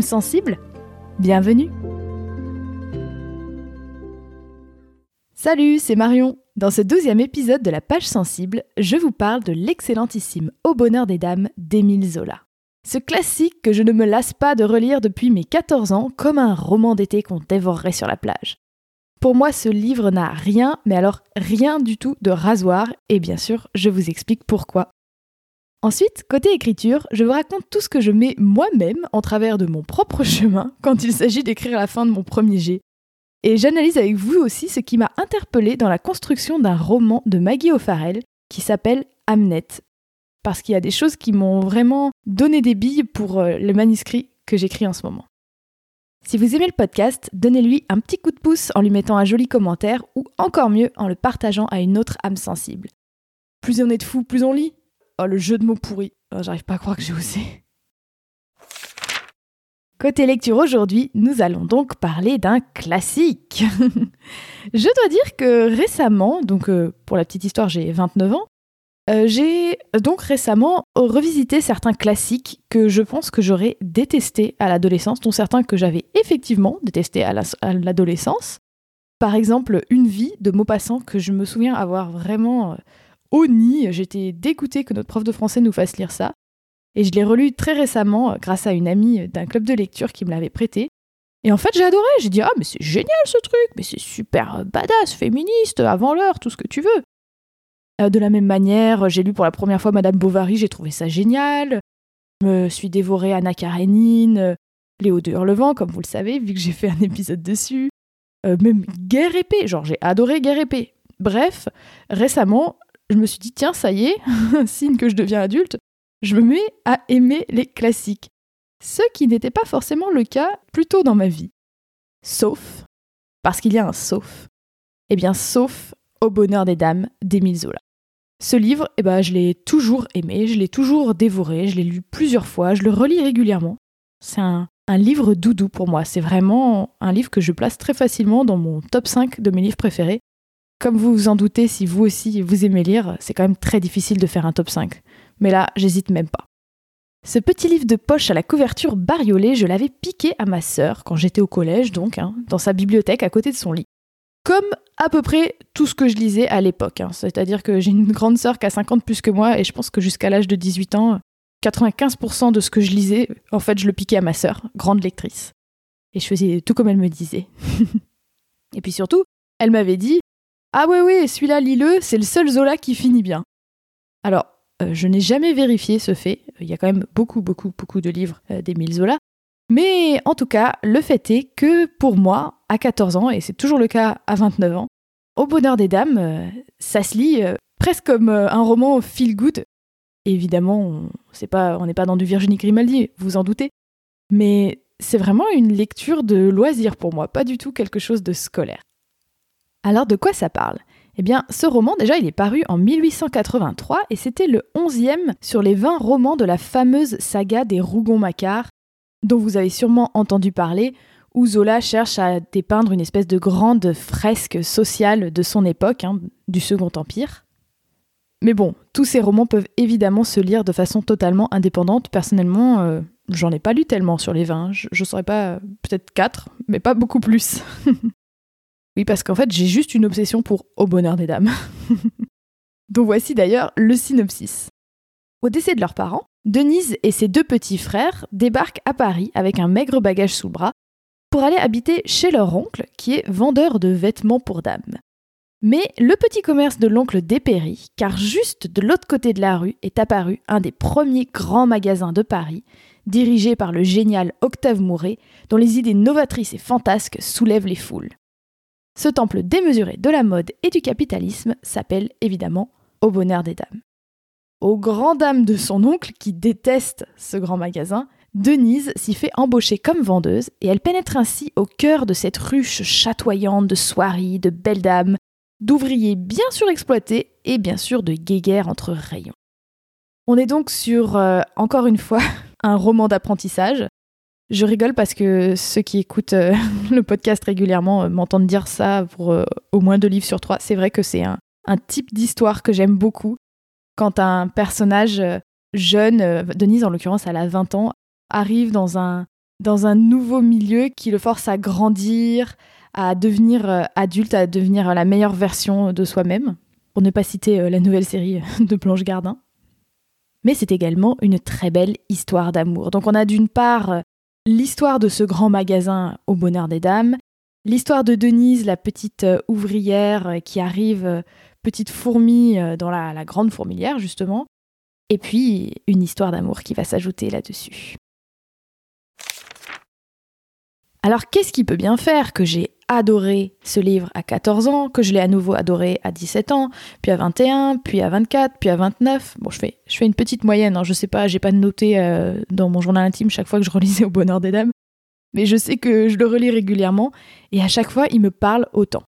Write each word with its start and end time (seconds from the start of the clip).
Sensible 0.00 0.58
Bienvenue 1.18 1.70
Salut, 5.34 5.78
c'est 5.78 5.96
Marion 5.96 6.38
Dans 6.56 6.70
ce 6.70 6.80
douzième 6.80 7.20
épisode 7.20 7.62
de 7.62 7.70
la 7.70 7.80
page 7.80 8.06
sensible, 8.06 8.62
je 8.78 8.96
vous 8.96 9.10
parle 9.10 9.42
de 9.42 9.52
l'excellentissime 9.52 10.52
Au 10.64 10.74
bonheur 10.74 11.06
des 11.06 11.18
dames 11.18 11.48
d'Émile 11.56 12.08
Zola. 12.08 12.42
Ce 12.86 12.98
classique 12.98 13.60
que 13.62 13.72
je 13.72 13.82
ne 13.82 13.92
me 13.92 14.04
lasse 14.04 14.32
pas 14.32 14.54
de 14.54 14.64
relire 14.64 15.00
depuis 15.00 15.30
mes 15.30 15.44
14 15.44 15.92
ans 15.92 16.10
comme 16.16 16.38
un 16.38 16.54
roman 16.54 16.94
d'été 16.94 17.22
qu'on 17.22 17.40
dévorerait 17.48 17.92
sur 17.92 18.06
la 18.06 18.16
plage. 18.16 18.56
Pour 19.20 19.34
moi, 19.34 19.52
ce 19.52 19.68
livre 19.68 20.10
n'a 20.10 20.30
rien, 20.30 20.78
mais 20.84 20.96
alors 20.96 21.20
rien 21.36 21.78
du 21.78 21.96
tout 21.96 22.16
de 22.22 22.30
rasoir, 22.30 22.92
et 23.08 23.20
bien 23.20 23.36
sûr, 23.36 23.68
je 23.74 23.90
vous 23.90 24.10
explique 24.10 24.44
pourquoi. 24.44 24.90
Ensuite, 25.84 26.24
côté 26.28 26.52
écriture, 26.52 27.08
je 27.10 27.24
vous 27.24 27.32
raconte 27.32 27.68
tout 27.68 27.80
ce 27.80 27.88
que 27.88 28.00
je 28.00 28.12
mets 28.12 28.36
moi-même 28.38 29.08
en 29.12 29.20
travers 29.20 29.58
de 29.58 29.66
mon 29.66 29.82
propre 29.82 30.22
chemin 30.24 30.72
quand 30.80 31.02
il 31.02 31.12
s'agit 31.12 31.42
d'écrire 31.42 31.78
la 31.78 31.88
fin 31.88 32.06
de 32.06 32.12
mon 32.12 32.22
premier 32.22 32.58
jet. 32.58 32.80
Et 33.42 33.56
j'analyse 33.56 33.98
avec 33.98 34.14
vous 34.14 34.36
aussi 34.36 34.68
ce 34.68 34.78
qui 34.78 34.96
m'a 34.96 35.10
interpellé 35.16 35.76
dans 35.76 35.88
la 35.88 35.98
construction 35.98 36.60
d'un 36.60 36.76
roman 36.76 37.22
de 37.26 37.38
Maggie 37.38 37.72
O'Farrell 37.72 38.22
qui 38.48 38.60
s'appelle 38.60 39.04
Hamnet. 39.26 39.66
Parce 40.44 40.62
qu'il 40.62 40.74
y 40.74 40.76
a 40.76 40.80
des 40.80 40.92
choses 40.92 41.16
qui 41.16 41.32
m'ont 41.32 41.60
vraiment 41.60 42.12
donné 42.26 42.62
des 42.62 42.76
billes 42.76 43.04
pour 43.04 43.40
euh, 43.40 43.58
le 43.58 43.72
manuscrit 43.72 44.30
que 44.46 44.56
j'écris 44.56 44.86
en 44.86 44.92
ce 44.92 45.04
moment. 45.04 45.24
Si 46.24 46.38
vous 46.38 46.54
aimez 46.54 46.66
le 46.66 46.72
podcast, 46.72 47.28
donnez-lui 47.32 47.84
un 47.88 47.98
petit 47.98 48.18
coup 48.18 48.30
de 48.30 48.38
pouce 48.38 48.70
en 48.76 48.80
lui 48.80 48.90
mettant 48.90 49.16
un 49.16 49.24
joli 49.24 49.48
commentaire 49.48 50.04
ou 50.14 50.24
encore 50.38 50.70
mieux 50.70 50.92
en 50.96 51.08
le 51.08 51.16
partageant 51.16 51.66
à 51.66 51.80
une 51.80 51.98
autre 51.98 52.16
âme 52.22 52.36
sensible. 52.36 52.88
Plus 53.60 53.82
on 53.82 53.90
est 53.90 53.98
de 53.98 54.04
fous, 54.04 54.22
plus 54.22 54.44
on 54.44 54.52
lit. 54.52 54.72
Oh, 55.22 55.26
le 55.26 55.38
jeu 55.38 55.58
de 55.58 55.64
mots 55.64 55.76
pourri. 55.76 56.12
Oh, 56.34 56.38
j'arrive 56.42 56.64
pas 56.64 56.74
à 56.74 56.78
croire 56.78 56.96
que 56.96 57.02
j'ai 57.02 57.12
osé. 57.12 57.40
Côté 59.98 60.26
lecture 60.26 60.56
aujourd'hui, 60.56 61.12
nous 61.14 61.42
allons 61.42 61.64
donc 61.64 61.94
parler 61.96 62.38
d'un 62.38 62.58
classique. 62.58 63.64
Je 64.74 64.82
dois 64.82 65.08
dire 65.08 65.36
que 65.36 65.76
récemment, 65.76 66.40
donc 66.42 66.68
euh, 66.68 66.92
pour 67.06 67.16
la 67.16 67.24
petite 67.24 67.44
histoire, 67.44 67.68
j'ai 67.68 67.92
29 67.92 68.32
ans, 68.32 68.46
euh, 69.10 69.24
j'ai 69.26 69.78
donc 70.00 70.22
récemment 70.22 70.82
revisité 70.96 71.60
certains 71.60 71.92
classiques 71.92 72.60
que 72.68 72.88
je 72.88 73.02
pense 73.02 73.30
que 73.30 73.42
j'aurais 73.42 73.76
détestés 73.80 74.56
à 74.58 74.68
l'adolescence, 74.68 75.20
dont 75.20 75.30
certains 75.30 75.62
que 75.62 75.76
j'avais 75.76 76.04
effectivement 76.20 76.78
détestés 76.82 77.22
à 77.22 77.32
l'adolescence. 77.32 78.58
Par 79.20 79.36
exemple, 79.36 79.82
Une 79.88 80.08
vie 80.08 80.32
de 80.40 80.50
Maupassant 80.50 80.98
que 80.98 81.20
je 81.20 81.30
me 81.30 81.44
souviens 81.44 81.74
avoir 81.74 82.10
vraiment 82.10 82.72
euh, 82.72 82.76
honni. 83.32 83.92
J'étais 83.92 84.32
dégoûtée 84.32 84.84
que 84.84 84.94
notre 84.94 85.08
prof 85.08 85.24
de 85.24 85.32
français 85.32 85.60
nous 85.60 85.72
fasse 85.72 85.96
lire 85.96 86.12
ça. 86.12 86.32
Et 86.94 87.04
je 87.04 87.10
l'ai 87.10 87.24
relu 87.24 87.52
très 87.52 87.72
récemment 87.72 88.32
euh, 88.32 88.36
grâce 88.40 88.66
à 88.66 88.72
une 88.72 88.86
amie 88.86 89.26
d'un 89.28 89.46
club 89.46 89.64
de 89.64 89.74
lecture 89.74 90.12
qui 90.12 90.24
me 90.24 90.30
l'avait 90.30 90.50
prêté. 90.50 90.88
Et 91.44 91.50
en 91.50 91.56
fait, 91.56 91.70
j'ai 91.74 91.84
adoré. 91.84 92.06
J'ai 92.20 92.28
dit 92.28 92.42
Ah, 92.42 92.50
mais 92.56 92.64
c'est 92.64 92.82
génial 92.82 93.08
ce 93.24 93.38
truc, 93.38 93.68
mais 93.76 93.82
c'est 93.82 93.98
super 93.98 94.64
badass, 94.64 95.12
féministe, 95.12 95.80
avant 95.80 96.14
l'heure, 96.14 96.38
tout 96.38 96.50
ce 96.50 96.56
que 96.56 96.68
tu 96.68 96.80
veux. 96.80 97.02
Euh, 98.00 98.10
de 98.10 98.18
la 98.18 98.30
même 98.30 98.46
manière, 98.46 99.08
j'ai 99.08 99.22
lu 99.22 99.32
pour 99.32 99.44
la 99.44 99.50
première 99.50 99.80
fois 99.80 99.92
Madame 99.92 100.16
Bovary, 100.16 100.56
j'ai 100.56 100.68
trouvé 100.68 100.90
ça 100.90 101.08
génial. 101.08 101.80
Je 102.40 102.46
me 102.46 102.68
suis 102.68 102.90
dévoré 102.90 103.32
Anna 103.32 103.54
Karenine, 103.54 104.38
euh, 104.38 104.54
Léo 105.00 105.20
de 105.20 105.32
Hurlevent, 105.32 105.74
comme 105.74 105.90
vous 105.90 106.00
le 106.00 106.06
savez, 106.06 106.38
vu 106.38 106.54
que 106.54 106.60
j'ai 106.60 106.72
fait 106.72 106.88
un 106.88 106.98
épisode 107.02 107.42
dessus. 107.42 107.90
Euh, 108.44 108.56
même 108.60 108.84
Guerre 108.98 109.36
épée, 109.36 109.66
genre 109.66 109.84
j'ai 109.84 109.98
adoré 110.00 110.40
Guerre 110.40 110.58
épée. 110.58 110.94
Bref, 111.20 111.68
récemment, 112.10 112.76
je 113.10 113.16
me 113.16 113.26
suis 113.26 113.38
dit, 113.38 113.52
tiens, 113.52 113.72
ça 113.72 113.92
y 113.92 114.06
est, 114.06 114.16
signe 114.66 114.96
que 114.96 115.08
je 115.08 115.14
deviens 115.14 115.40
adulte, 115.40 115.76
je 116.22 116.36
me 116.36 116.42
mets 116.42 116.74
à 116.84 117.00
aimer 117.08 117.44
les 117.48 117.66
classiques. 117.66 118.30
Ce 118.82 119.02
qui 119.14 119.28
n'était 119.28 119.50
pas 119.50 119.64
forcément 119.64 120.10
le 120.10 120.24
cas 120.24 120.50
plus 120.72 120.86
tôt 120.86 121.02
dans 121.02 121.14
ma 121.14 121.28
vie. 121.28 121.50
Sauf, 122.24 122.84
parce 123.42 123.60
qu'il 123.60 123.72
y 123.72 123.78
a 123.78 123.86
un 123.86 123.92
sauf. 123.92 124.48
Eh 125.10 125.16
bien, 125.16 125.34
sauf 125.34 125.94
au 126.20 126.30
bonheur 126.30 126.64
des 126.64 126.76
dames 126.76 127.08
d'Émile 127.22 127.58
Zola. 127.58 127.80
Ce 128.42 128.56
livre, 128.56 128.88
eh 128.96 129.02
ben, 129.02 129.22
je 129.22 129.32
l'ai 129.32 129.54
toujours 129.54 130.06
aimé, 130.14 130.46
je 130.46 130.58
l'ai 130.58 130.68
toujours 130.68 131.14
dévoré, 131.14 131.68
je 131.68 131.76
l'ai 131.76 131.84
lu 131.84 132.02
plusieurs 132.02 132.46
fois, 132.46 132.74
je 132.74 132.82
le 132.82 132.90
relis 132.90 133.20
régulièrement. 133.20 133.76
C'est 134.20 134.40
un, 134.40 134.68
livre 134.88 135.34
doudou 135.34 135.68
pour 135.68 135.88
moi, 135.88 136.04
c'est 136.04 136.20
vraiment 136.20 136.96
un 137.00 137.12
livre 137.12 137.30
que 137.30 137.40
je 137.40 137.52
place 137.52 137.78
très 137.78 137.94
facilement 137.94 138.44
dans 138.44 138.58
mon 138.58 138.80
top 138.80 139.08
5 139.08 139.40
de 139.40 139.50
mes 139.50 139.62
livres 139.62 139.76
préférés. 139.76 140.20
Comme 140.82 140.96
vous 140.96 141.12
vous 141.12 141.28
en 141.28 141.36
doutez, 141.36 141.68
si 141.68 141.86
vous 141.86 142.02
aussi 142.02 142.42
vous 142.42 142.64
aimez 142.64 142.82
lire, 142.82 143.16
c'est 143.20 143.34
quand 143.34 143.44
même 143.44 143.56
très 143.56 143.78
difficile 143.78 144.18
de 144.18 144.26
faire 144.26 144.46
un 144.46 144.52
top 144.52 144.68
5. 144.68 145.00
Mais 145.38 145.52
là, 145.52 145.68
j'hésite 145.76 146.10
même 146.10 146.28
pas. 146.28 146.48
Ce 147.24 147.38
petit 147.38 147.68
livre 147.68 147.86
de 147.86 147.94
poche 147.94 148.32
à 148.32 148.34
la 148.34 148.42
couverture 148.42 148.96
bariolée, 148.96 149.54
je 149.54 149.68
l'avais 149.68 149.88
piqué 149.88 150.32
à 150.40 150.44
ma 150.44 150.60
sœur 150.60 151.04
quand 151.04 151.14
j'étais 151.14 151.40
au 151.40 151.46
collège, 151.46 151.92
donc, 151.92 152.18
hein, 152.18 152.34
dans 152.48 152.58
sa 152.58 152.72
bibliothèque 152.72 153.22
à 153.22 153.30
côté 153.30 153.52
de 153.52 153.56
son 153.56 153.72
lit. 153.72 153.84
Comme 154.44 154.64
à 154.96 155.08
peu 155.08 155.22
près 155.22 155.54
tout 155.72 155.86
ce 155.86 155.94
que 155.94 156.08
je 156.08 156.16
lisais 156.16 156.48
à 156.48 156.60
l'époque. 156.60 157.00
Hein. 157.00 157.10
C'est-à-dire 157.12 157.62
que 157.62 157.78
j'ai 157.78 157.92
une 157.92 158.10
grande 158.10 158.36
sœur 158.36 158.58
qui 158.58 158.66
a 158.66 158.70
50 158.70 159.04
plus 159.04 159.20
que 159.20 159.30
moi 159.30 159.60
et 159.60 159.62
je 159.62 159.70
pense 159.70 159.88
que 159.88 160.00
jusqu'à 160.00 160.30
l'âge 160.30 160.48
de 160.48 160.56
18 160.56 160.96
ans, 160.96 161.20
95% 161.64 162.50
de 162.50 162.58
ce 162.58 162.70
que 162.70 162.80
je 162.80 162.90
lisais, 162.90 163.28
en 163.52 163.60
fait, 163.60 163.78
je 163.78 163.86
le 163.86 163.92
piquais 163.92 164.16
à 164.16 164.20
ma 164.20 164.32
sœur, 164.32 164.62
grande 164.74 165.04
lectrice. 165.04 165.52
Et 166.12 166.18
je 166.18 166.26
faisais 166.26 166.60
tout 166.60 166.74
comme 166.74 166.88
elle 166.88 166.96
me 166.96 167.08
disait. 167.08 167.46
et 168.74 168.80
puis 168.80 168.90
surtout, 168.90 169.22
elle 169.60 169.70
m'avait 169.70 169.96
dit 169.96 170.18
Ah 170.72 170.88
ouais, 170.88 171.02
ouais, 171.02 171.26
celui-là, 171.26 171.60
lis-le, 171.60 171.98
c'est 172.00 172.16
le 172.16 172.22
seul 172.22 172.48
Zola 172.48 172.76
qui 172.76 172.94
finit 172.94 173.22
bien. 173.22 173.44
Alors, 174.22 174.46
euh, 174.82 174.94
je 174.94 175.06
n'ai 175.06 175.20
jamais 175.20 175.52
vérifié 175.52 175.98
ce 175.98 176.14
fait. 176.14 176.40
Il 176.60 176.66
y 176.66 176.72
a 176.72 176.76
quand 176.76 176.86
même 176.86 177.04
beaucoup, 177.14 177.42
beaucoup, 177.42 177.72
beaucoup 177.76 178.00
de 178.00 178.10
livres 178.10 178.40
euh, 178.50 178.62
d'Émile 178.62 178.94
Zola. 178.94 179.18
Mais 179.70 180.20
en 180.24 180.34
tout 180.34 180.46
cas, 180.46 180.74
le 180.82 181.00
fait 181.00 181.30
est 181.30 181.44
que 181.44 181.86
pour 181.86 182.16
moi, 182.16 182.62
à 182.68 182.78
14 182.78 183.16
ans, 183.16 183.30
et 183.30 183.40
c'est 183.40 183.52
toujours 183.52 183.78
le 183.78 183.86
cas 183.86 184.20
à 184.26 184.34
29 184.34 184.76
ans, 184.76 184.88
Au 185.36 185.46
bonheur 185.46 185.76
des 185.76 185.88
dames, 185.88 186.18
euh, 186.18 186.46
ça 186.78 187.02
se 187.02 187.16
lit 187.16 187.42
euh, 187.42 187.54
presque 187.80 188.04
comme 188.04 188.28
un 188.28 188.62
roman 188.62 189.00
feel 189.00 189.34
good. 189.34 189.64
Évidemment, 190.24 190.78
on 190.78 191.10
n'est 191.40 191.48
pas, 191.48 191.78
pas 191.96 192.06
dans 192.06 192.16
du 192.16 192.24
Virginie 192.24 192.56
Grimaldi, 192.56 193.10
vous 193.16 193.36
en 193.36 193.44
doutez. 193.44 193.70
Mais 194.30 194.82
c'est 195.00 195.18
vraiment 195.18 195.48
une 195.54 195.72
lecture 195.72 196.22
de 196.22 196.36
loisir 196.36 196.96
pour 196.96 197.14
moi, 197.14 197.28
pas 197.28 197.44
du 197.44 197.58
tout 197.58 197.72
quelque 197.72 197.98
chose 197.98 198.22
de 198.22 198.32
scolaire. 198.32 198.82
Alors 199.82 200.06
de 200.06 200.16
quoi 200.16 200.32
ça 200.32 200.48
parle? 200.48 200.78
Eh 201.16 201.22
bien, 201.22 201.44
ce 201.50 201.66
roman, 201.66 201.94
déjà, 201.98 202.16
il 202.16 202.26
est 202.26 202.32
paru 202.32 202.62
en 202.68 202.78
1883 202.78 204.00
et 204.08 204.16
c'était 204.16 204.46
le 204.46 204.62
11e 204.74 205.34
sur 205.40 205.60
les 205.60 205.74
20 205.74 205.98
romans 205.98 206.36
de 206.36 206.44
la 206.44 206.56
fameuse 206.56 207.18
saga 207.18 207.64
des 207.64 207.80
Rougon-Macquart, 207.80 208.68
dont 209.22 209.36
vous 209.36 209.58
avez 209.58 209.68
sûrement 209.68 210.10
entendu 210.14 210.52
parler, 210.52 210.94
où 211.34 211.46
Zola 211.46 211.80
cherche 211.80 212.18
à 212.18 212.40
dépeindre 212.40 212.92
une 212.92 213.00
espèce 213.00 213.26
de 213.26 213.38
grande 213.38 213.92
fresque 213.92 214.64
sociale 214.64 215.32
de 215.32 215.42
son 215.42 215.66
époque, 215.66 216.04
hein, 216.04 216.18
du 216.48 216.60
Second 216.60 216.90
Empire. 216.96 217.44
Mais 218.42 218.54
bon, 218.54 218.74
tous 218.92 219.04
ces 219.04 219.20
romans 219.20 219.46
peuvent 219.46 219.68
évidemment 219.76 220.24
se 220.24 220.40
lire 220.40 220.64
de 220.64 220.72
façon 220.72 221.00
totalement 221.00 221.48
indépendante. 221.52 222.08
Personnellement, 222.08 222.80
euh, 222.80 223.00
j'en 223.28 223.50
ai 223.50 223.60
pas 223.60 223.72
lu 223.72 223.84
tellement 223.84 224.18
sur 224.18 224.32
les 224.32 224.44
20. 224.44 224.72
Je, 224.72 224.88
ne 224.98 225.04
saurais 225.04 225.22
pas, 225.22 225.60
peut-être 225.82 226.10
4, 226.12 226.48
mais 226.68 226.80
pas 226.80 226.94
beaucoup 226.94 227.20
plus. 227.20 227.62
oui, 228.96 229.04
parce 229.04 229.22
qu'en 229.22 229.34
fait, 229.34 229.50
j'ai 229.50 229.66
juste 229.66 229.94
une 229.94 230.04
obsession 230.04 230.42
pour 230.42 230.66
Au 230.76 230.86
bonheur 230.86 231.16
des 231.16 231.26
dames. 231.26 231.50
Donc 232.88 233.06
voici 233.06 233.34
d'ailleurs 233.34 233.72
le 233.76 233.96
synopsis. 233.96 234.68
Au 235.40 235.48
décès 235.48 235.74
de 235.74 235.80
leurs 235.80 235.94
parents, 235.94 236.24
Denise 236.44 236.96
et 237.02 237.10
ses 237.10 237.28
deux 237.28 237.44
petits 237.44 237.78
frères 237.78 238.26
débarquent 238.32 238.82
à 238.84 238.92
Paris 238.92 239.30
avec 239.34 239.58
un 239.58 239.68
maigre 239.68 240.00
bagage 240.00 240.34
sous 240.34 240.48
le 240.48 240.52
bras 240.52 240.72
pour 241.30 241.42
aller 241.42 241.56
habiter 241.56 242.02
chez 242.04 242.30
leur 242.30 242.54
oncle 242.54 242.84
qui 242.98 243.14
est 243.14 243.28
vendeur 243.28 243.80
de 243.80 243.88
vêtements 243.88 244.40
pour 244.40 244.60
dames. 244.60 244.98
Mais 245.62 245.88
le 245.98 246.14
petit 246.16 246.42
commerce 246.42 246.78
de 246.78 246.88
l'oncle 246.88 247.22
dépérit 247.22 247.86
car 247.96 248.16
juste 248.16 248.66
de 248.66 248.82
l'autre 248.82 249.06
côté 249.08 249.32
de 249.32 249.40
la 249.40 249.56
rue 249.56 249.76
est 249.82 249.98
apparu 249.98 250.42
un 250.48 250.60
des 250.60 250.72
premiers 250.72 251.28
grands 251.32 251.68
magasins 251.68 252.12
de 252.12 252.22
Paris, 252.22 252.64
dirigé 253.06 253.56
par 253.56 253.72
le 253.72 253.84
génial 253.84 254.32
Octave 254.42 254.80
Mouret, 254.80 255.18
dont 255.48 255.56
les 255.56 255.78
idées 255.78 255.94
novatrices 255.94 256.52
et 256.52 256.58
fantasques 256.58 257.18
soulèvent 257.20 257.66
les 257.66 257.76
foules. 257.76 258.10
Ce 258.98 259.08
temple 259.08 259.42
démesuré 259.42 259.96
de 259.98 260.10
la 260.10 260.22
mode 260.22 260.52
et 260.62 260.70
du 260.70 260.80
capitalisme 260.80 261.54
s'appelle 261.62 262.10
évidemment 262.20 262.70
Au 263.00 263.10
bonheur 263.10 263.42
des 263.42 263.54
dames. 263.54 263.80
Aux 264.60 264.76
grandes 264.76 265.18
dames 265.18 265.44
de 265.44 265.56
son 265.56 265.82
oncle, 265.82 266.12
qui 266.12 266.32
déteste 266.32 267.04
ce 267.16 267.36
grand 267.36 267.56
magasin, 267.56 268.08
Denise 268.34 268.92
s'y 268.96 269.14
fait 269.14 269.30
embaucher 269.34 269.76
comme 269.76 270.02
vendeuse 270.02 270.50
et 270.60 270.68
elle 270.68 270.80
pénètre 270.80 271.16
ainsi 271.16 271.52
au 271.56 271.66
cœur 271.66 272.06
de 272.06 272.14
cette 272.14 272.38
ruche 272.38 272.82
chatoyante 272.82 273.66
de 273.66 273.74
soieries, 273.74 274.38
de 274.38 274.50
belles 274.50 274.82
dames, 274.82 275.16
d'ouvriers 275.60 276.16
bien 276.16 276.44
surexploités 276.50 277.32
et 277.44 277.58
bien 277.58 277.76
sûr 277.76 278.02
de 278.02 278.12
guéguerres 278.12 278.68
entre 278.68 278.92
rayons. 278.92 279.34
On 280.26 280.36
est 280.36 280.46
donc 280.46 280.70
sur, 280.70 281.16
euh, 281.16 281.40
encore 281.56 281.86
une 281.86 281.98
fois, 281.98 282.20
un 282.62 282.76
roman 282.76 283.08
d'apprentissage. 283.08 283.86
Je 284.52 284.64
rigole 284.64 284.94
parce 284.94 285.14
que 285.14 285.56
ceux 285.56 285.82
qui 285.82 285.98
écoutent 285.98 286.34
euh, 286.34 286.54
le 286.90 287.02
podcast 287.02 287.42
régulièrement 287.42 288.04
euh, 288.04 288.08
m'entendent 288.08 288.46
dire 288.46 288.68
ça 288.68 289.06
pour 289.16 289.34
au 289.72 289.80
moins 289.80 289.98
deux 289.98 290.08
livres 290.08 290.24
sur 290.24 290.40
trois. 290.40 290.58
C'est 290.60 290.76
vrai 290.76 290.90
que 290.90 291.02
c'est 291.02 291.24
un, 291.24 291.38
type 291.88 292.14
d'histoire 292.14 292.62
que 292.62 292.72
j'aime 292.72 292.96
beaucoup. 292.96 293.36
Quand 293.96 294.20
un 294.20 294.48
personnage 294.48 295.22
jeune, 295.74 296.42
Denise 296.54 296.84
en 296.84 296.90
l'occurrence, 296.90 297.26
elle 297.26 297.36
a 297.36 297.48
20 297.48 297.74
ans, 297.74 297.92
arrive 298.30 298.72
dans 298.72 298.98
un, 298.98 299.26
dans 299.62 299.86
un 299.86 299.94
nouveau 299.94 300.42
milieu 300.42 300.88
qui 300.88 301.10
le 301.10 301.18
force 301.18 301.48
à 301.48 301.56
grandir, 301.56 302.56
à 302.94 303.14
devenir 303.14 303.68
euh, 303.68 303.82
adulte, 303.96 304.34
à 304.34 304.46
devenir 304.46 304.94
la 304.94 305.04
meilleure 305.04 305.32
version 305.32 305.92
de 305.92 306.04
soi-même, 306.04 306.56
pour 306.92 307.02
ne 307.02 307.10
pas 307.10 307.22
citer 307.22 307.60
euh, 307.60 307.70
la 307.70 307.80
nouvelle 307.80 308.04
série 308.04 308.42
de 308.60 308.76
Blanche 308.76 309.04
Gardin. 309.04 309.38
Mais 310.44 310.54
c'est 310.54 310.72
également 310.72 311.16
une 311.22 311.38
très 311.38 311.70
belle 311.70 311.94
histoire 312.08 312.52
d'amour. 312.52 312.90
Donc 312.90 313.06
on 313.06 313.14
a 313.14 313.24
d'une 313.24 313.48
part 313.48 313.90
euh, 313.90 314.00
l'histoire 314.46 314.98
de 314.98 315.08
ce 315.08 315.24
grand 315.24 315.50
magasin 315.50 316.18
au 316.26 316.34
bonheur 316.34 316.68
des 316.68 316.80
dames, 316.80 317.16
l'histoire 317.64 318.04
de 318.04 318.14
Denise, 318.14 318.64
la 318.64 318.76
petite 318.76 319.26
ouvrière 319.48 320.36
qui 320.44 320.60
arrive, 320.60 321.22
petite 321.62 321.90
fourmi 321.90 322.56
dans 322.76 322.90
la, 322.90 323.12
la 323.12 323.24
grande 323.24 323.52
fourmilière 323.52 323.98
justement, 323.98 324.46
et 325.08 325.18
puis 325.18 325.74
une 325.86 326.02
histoire 326.02 326.32
d'amour 326.32 326.62
qui 326.62 326.74
va 326.74 326.84
s'ajouter 326.84 327.30
là-dessus. 327.30 327.96
Alors 331.02 331.28
qu'est-ce 331.30 331.52
qui 331.52 331.64
peut 331.64 331.76
bien 331.76 331.96
faire 331.96 332.32
que 332.32 332.44
j'ai 332.44 332.76
adoré 332.96 333.54
ce 333.62 333.80
livre 333.80 334.10
à 334.14 334.22
14 334.22 334.68
ans, 334.68 334.88
que 334.88 335.02
je 335.02 335.12
l'ai 335.12 335.20
à 335.20 335.28
nouveau 335.28 335.54
adoré 335.54 336.00
à 336.02 336.10
17 336.10 336.52
ans, 336.52 336.70
puis 337.02 337.10
à 337.12 337.16
21, 337.16 337.78
puis 337.78 338.00
à 338.00 338.08
24, 338.08 338.56
puis 338.60 338.70
à 338.70 338.76
29 338.76 339.36
Bon, 339.40 339.50
je 339.50 339.58
fais, 339.58 339.78
je 339.86 339.96
fais 339.96 340.06
une 340.06 340.14
petite 340.14 340.44
moyenne, 340.44 340.76
hein, 340.76 340.84
je 340.84 340.92
sais 340.92 341.06
pas, 341.06 341.28
j'ai 341.28 341.38
pas 341.38 341.52
noté 341.52 341.98
euh, 341.98 342.40
dans 342.50 342.68
mon 342.68 342.80
journal 342.80 343.04
intime 343.04 343.30
chaque 343.30 343.46
fois 343.46 343.58
que 343.58 343.64
je 343.64 343.70
relisais 343.70 344.04
Au 344.06 344.10
Bonheur 344.10 344.40
des 344.40 344.50
Dames, 344.50 344.70
mais 345.34 345.46
je 345.46 345.56
sais 345.56 345.76
que 345.76 346.08
je 346.08 346.16
le 346.16 346.26
relis 346.26 346.50
régulièrement, 346.50 347.12
et 347.52 347.62
à 347.62 347.68
chaque 347.68 347.90
fois, 347.90 348.06
il 348.10 348.20
me 348.20 348.30
parle 348.30 348.66
autant. 348.72 349.02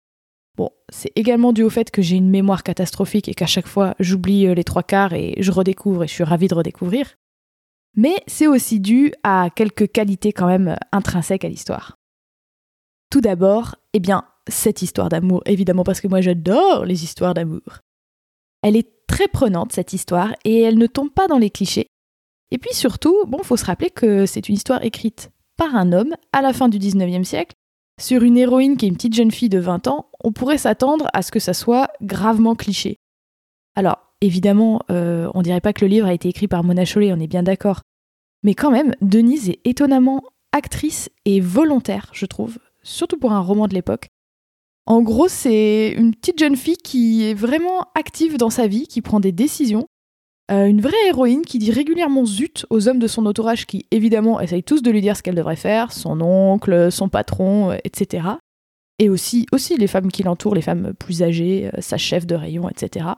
Bon, 0.57 0.69
c'est 0.89 1.11
également 1.15 1.53
dû 1.53 1.63
au 1.63 1.69
fait 1.69 1.91
que 1.91 2.01
j'ai 2.01 2.17
une 2.17 2.29
mémoire 2.29 2.63
catastrophique 2.63 3.29
et 3.29 3.33
qu'à 3.33 3.45
chaque 3.45 3.67
fois, 3.67 3.95
j'oublie 3.99 4.47
euh, 4.47 4.53
les 4.53 4.63
trois 4.63 4.83
quarts 4.83 5.13
et 5.13 5.35
je 5.39 5.51
redécouvre 5.51 6.03
et 6.03 6.07
je 6.07 6.13
suis 6.13 6.23
ravie 6.23 6.47
de 6.47 6.55
redécouvrir 6.55 7.15
mais 7.95 8.15
c'est 8.27 8.47
aussi 8.47 8.79
dû 8.79 9.13
à 9.23 9.49
quelques 9.55 9.91
qualités 9.91 10.31
quand 10.31 10.47
même 10.47 10.75
intrinsèques 10.91 11.45
à 11.45 11.49
l'histoire. 11.49 11.97
Tout 13.11 13.21
d'abord, 13.21 13.75
eh 13.93 13.99
bien, 13.99 14.23
cette 14.47 14.81
histoire 14.81 15.09
d'amour, 15.09 15.43
évidemment 15.45 15.83
parce 15.83 16.01
que 16.01 16.07
moi 16.07 16.21
j'adore 16.21 16.85
les 16.85 17.03
histoires 17.03 17.35
d'amour. 17.35 17.81
Elle 18.63 18.75
est 18.75 19.05
très 19.05 19.27
prenante 19.27 19.71
cette 19.71 19.93
histoire 19.93 20.33
et 20.45 20.61
elle 20.61 20.79
ne 20.79 20.87
tombe 20.87 21.11
pas 21.11 21.27
dans 21.27 21.37
les 21.37 21.51
clichés. 21.51 21.87
Et 22.49 22.57
puis 22.57 22.73
surtout, 22.73 23.15
bon, 23.27 23.43
faut 23.43 23.57
se 23.57 23.65
rappeler 23.65 23.91
que 23.91 24.25
c'est 24.25 24.49
une 24.49 24.55
histoire 24.55 24.83
écrite 24.83 25.29
par 25.57 25.75
un 25.75 25.91
homme 25.91 26.15
à 26.33 26.41
la 26.41 26.53
fin 26.53 26.69
du 26.69 26.79
19e 26.79 27.23
siècle. 27.23 27.55
Sur 27.99 28.23
une 28.23 28.37
héroïne 28.37 28.77
qui 28.77 28.85
est 28.85 28.89
une 28.89 28.95
petite 28.95 29.15
jeune 29.15 29.31
fille 29.31 29.49
de 29.49 29.59
20 29.59 29.87
ans, 29.87 30.09
on 30.23 30.31
pourrait 30.31 30.57
s'attendre 30.57 31.07
à 31.13 31.21
ce 31.21 31.31
que 31.31 31.39
ça 31.39 31.53
soit 31.53 31.91
gravement 32.01 32.55
cliché. 32.55 32.97
Alors, 33.75 34.11
Évidemment, 34.21 34.81
euh, 34.91 35.29
on 35.33 35.41
dirait 35.41 35.61
pas 35.61 35.73
que 35.73 35.83
le 35.83 35.89
livre 35.89 36.07
a 36.07 36.13
été 36.13 36.29
écrit 36.29 36.47
par 36.47 36.63
Mona 36.63 36.85
Chollet, 36.85 37.11
on 37.11 37.19
est 37.19 37.27
bien 37.27 37.41
d'accord. 37.41 37.81
Mais 38.43 38.53
quand 38.53 38.69
même, 38.69 38.95
Denise 39.01 39.49
est 39.49 39.59
étonnamment 39.65 40.23
actrice 40.51 41.09
et 41.25 41.39
volontaire, 41.39 42.11
je 42.13 42.27
trouve, 42.27 42.59
surtout 42.83 43.17
pour 43.17 43.31
un 43.31 43.39
roman 43.39 43.67
de 43.67 43.73
l'époque. 43.73 44.07
En 44.85 45.01
gros, 45.01 45.27
c'est 45.27 45.93
une 45.97 46.13
petite 46.15 46.39
jeune 46.39 46.55
fille 46.55 46.77
qui 46.77 47.23
est 47.23 47.33
vraiment 47.33 47.85
active 47.95 48.37
dans 48.37 48.49
sa 48.49 48.67
vie, 48.67 48.87
qui 48.87 49.01
prend 49.01 49.19
des 49.19 49.31
décisions. 49.31 49.85
Euh, 50.49 50.65
une 50.65 50.81
vraie 50.81 51.07
héroïne 51.07 51.43
qui 51.43 51.59
dit 51.59 51.71
régulièrement 51.71 52.25
zut 52.25 52.65
aux 52.69 52.89
hommes 52.89 52.99
de 52.99 53.07
son 53.07 53.25
entourage 53.25 53.65
qui, 53.65 53.85
évidemment, 53.91 54.41
essayent 54.41 54.63
tous 54.63 54.81
de 54.81 54.91
lui 54.91 55.01
dire 55.01 55.15
ce 55.15 55.23
qu'elle 55.23 55.35
devrait 55.35 55.55
faire, 55.55 55.93
son 55.93 56.19
oncle, 56.19 56.91
son 56.91 57.09
patron, 57.09 57.71
euh, 57.71 57.77
etc. 57.83 58.27
Et 58.99 59.09
aussi, 59.09 59.45
aussi 59.51 59.77
les 59.77 59.87
femmes 59.87 60.11
qui 60.11 60.23
l'entourent, 60.23 60.55
les 60.55 60.61
femmes 60.61 60.93
plus 60.99 61.23
âgées, 61.23 61.69
sa 61.79 61.97
chef 61.97 62.25
de 62.27 62.35
rayon, 62.35 62.69
etc. 62.69 63.11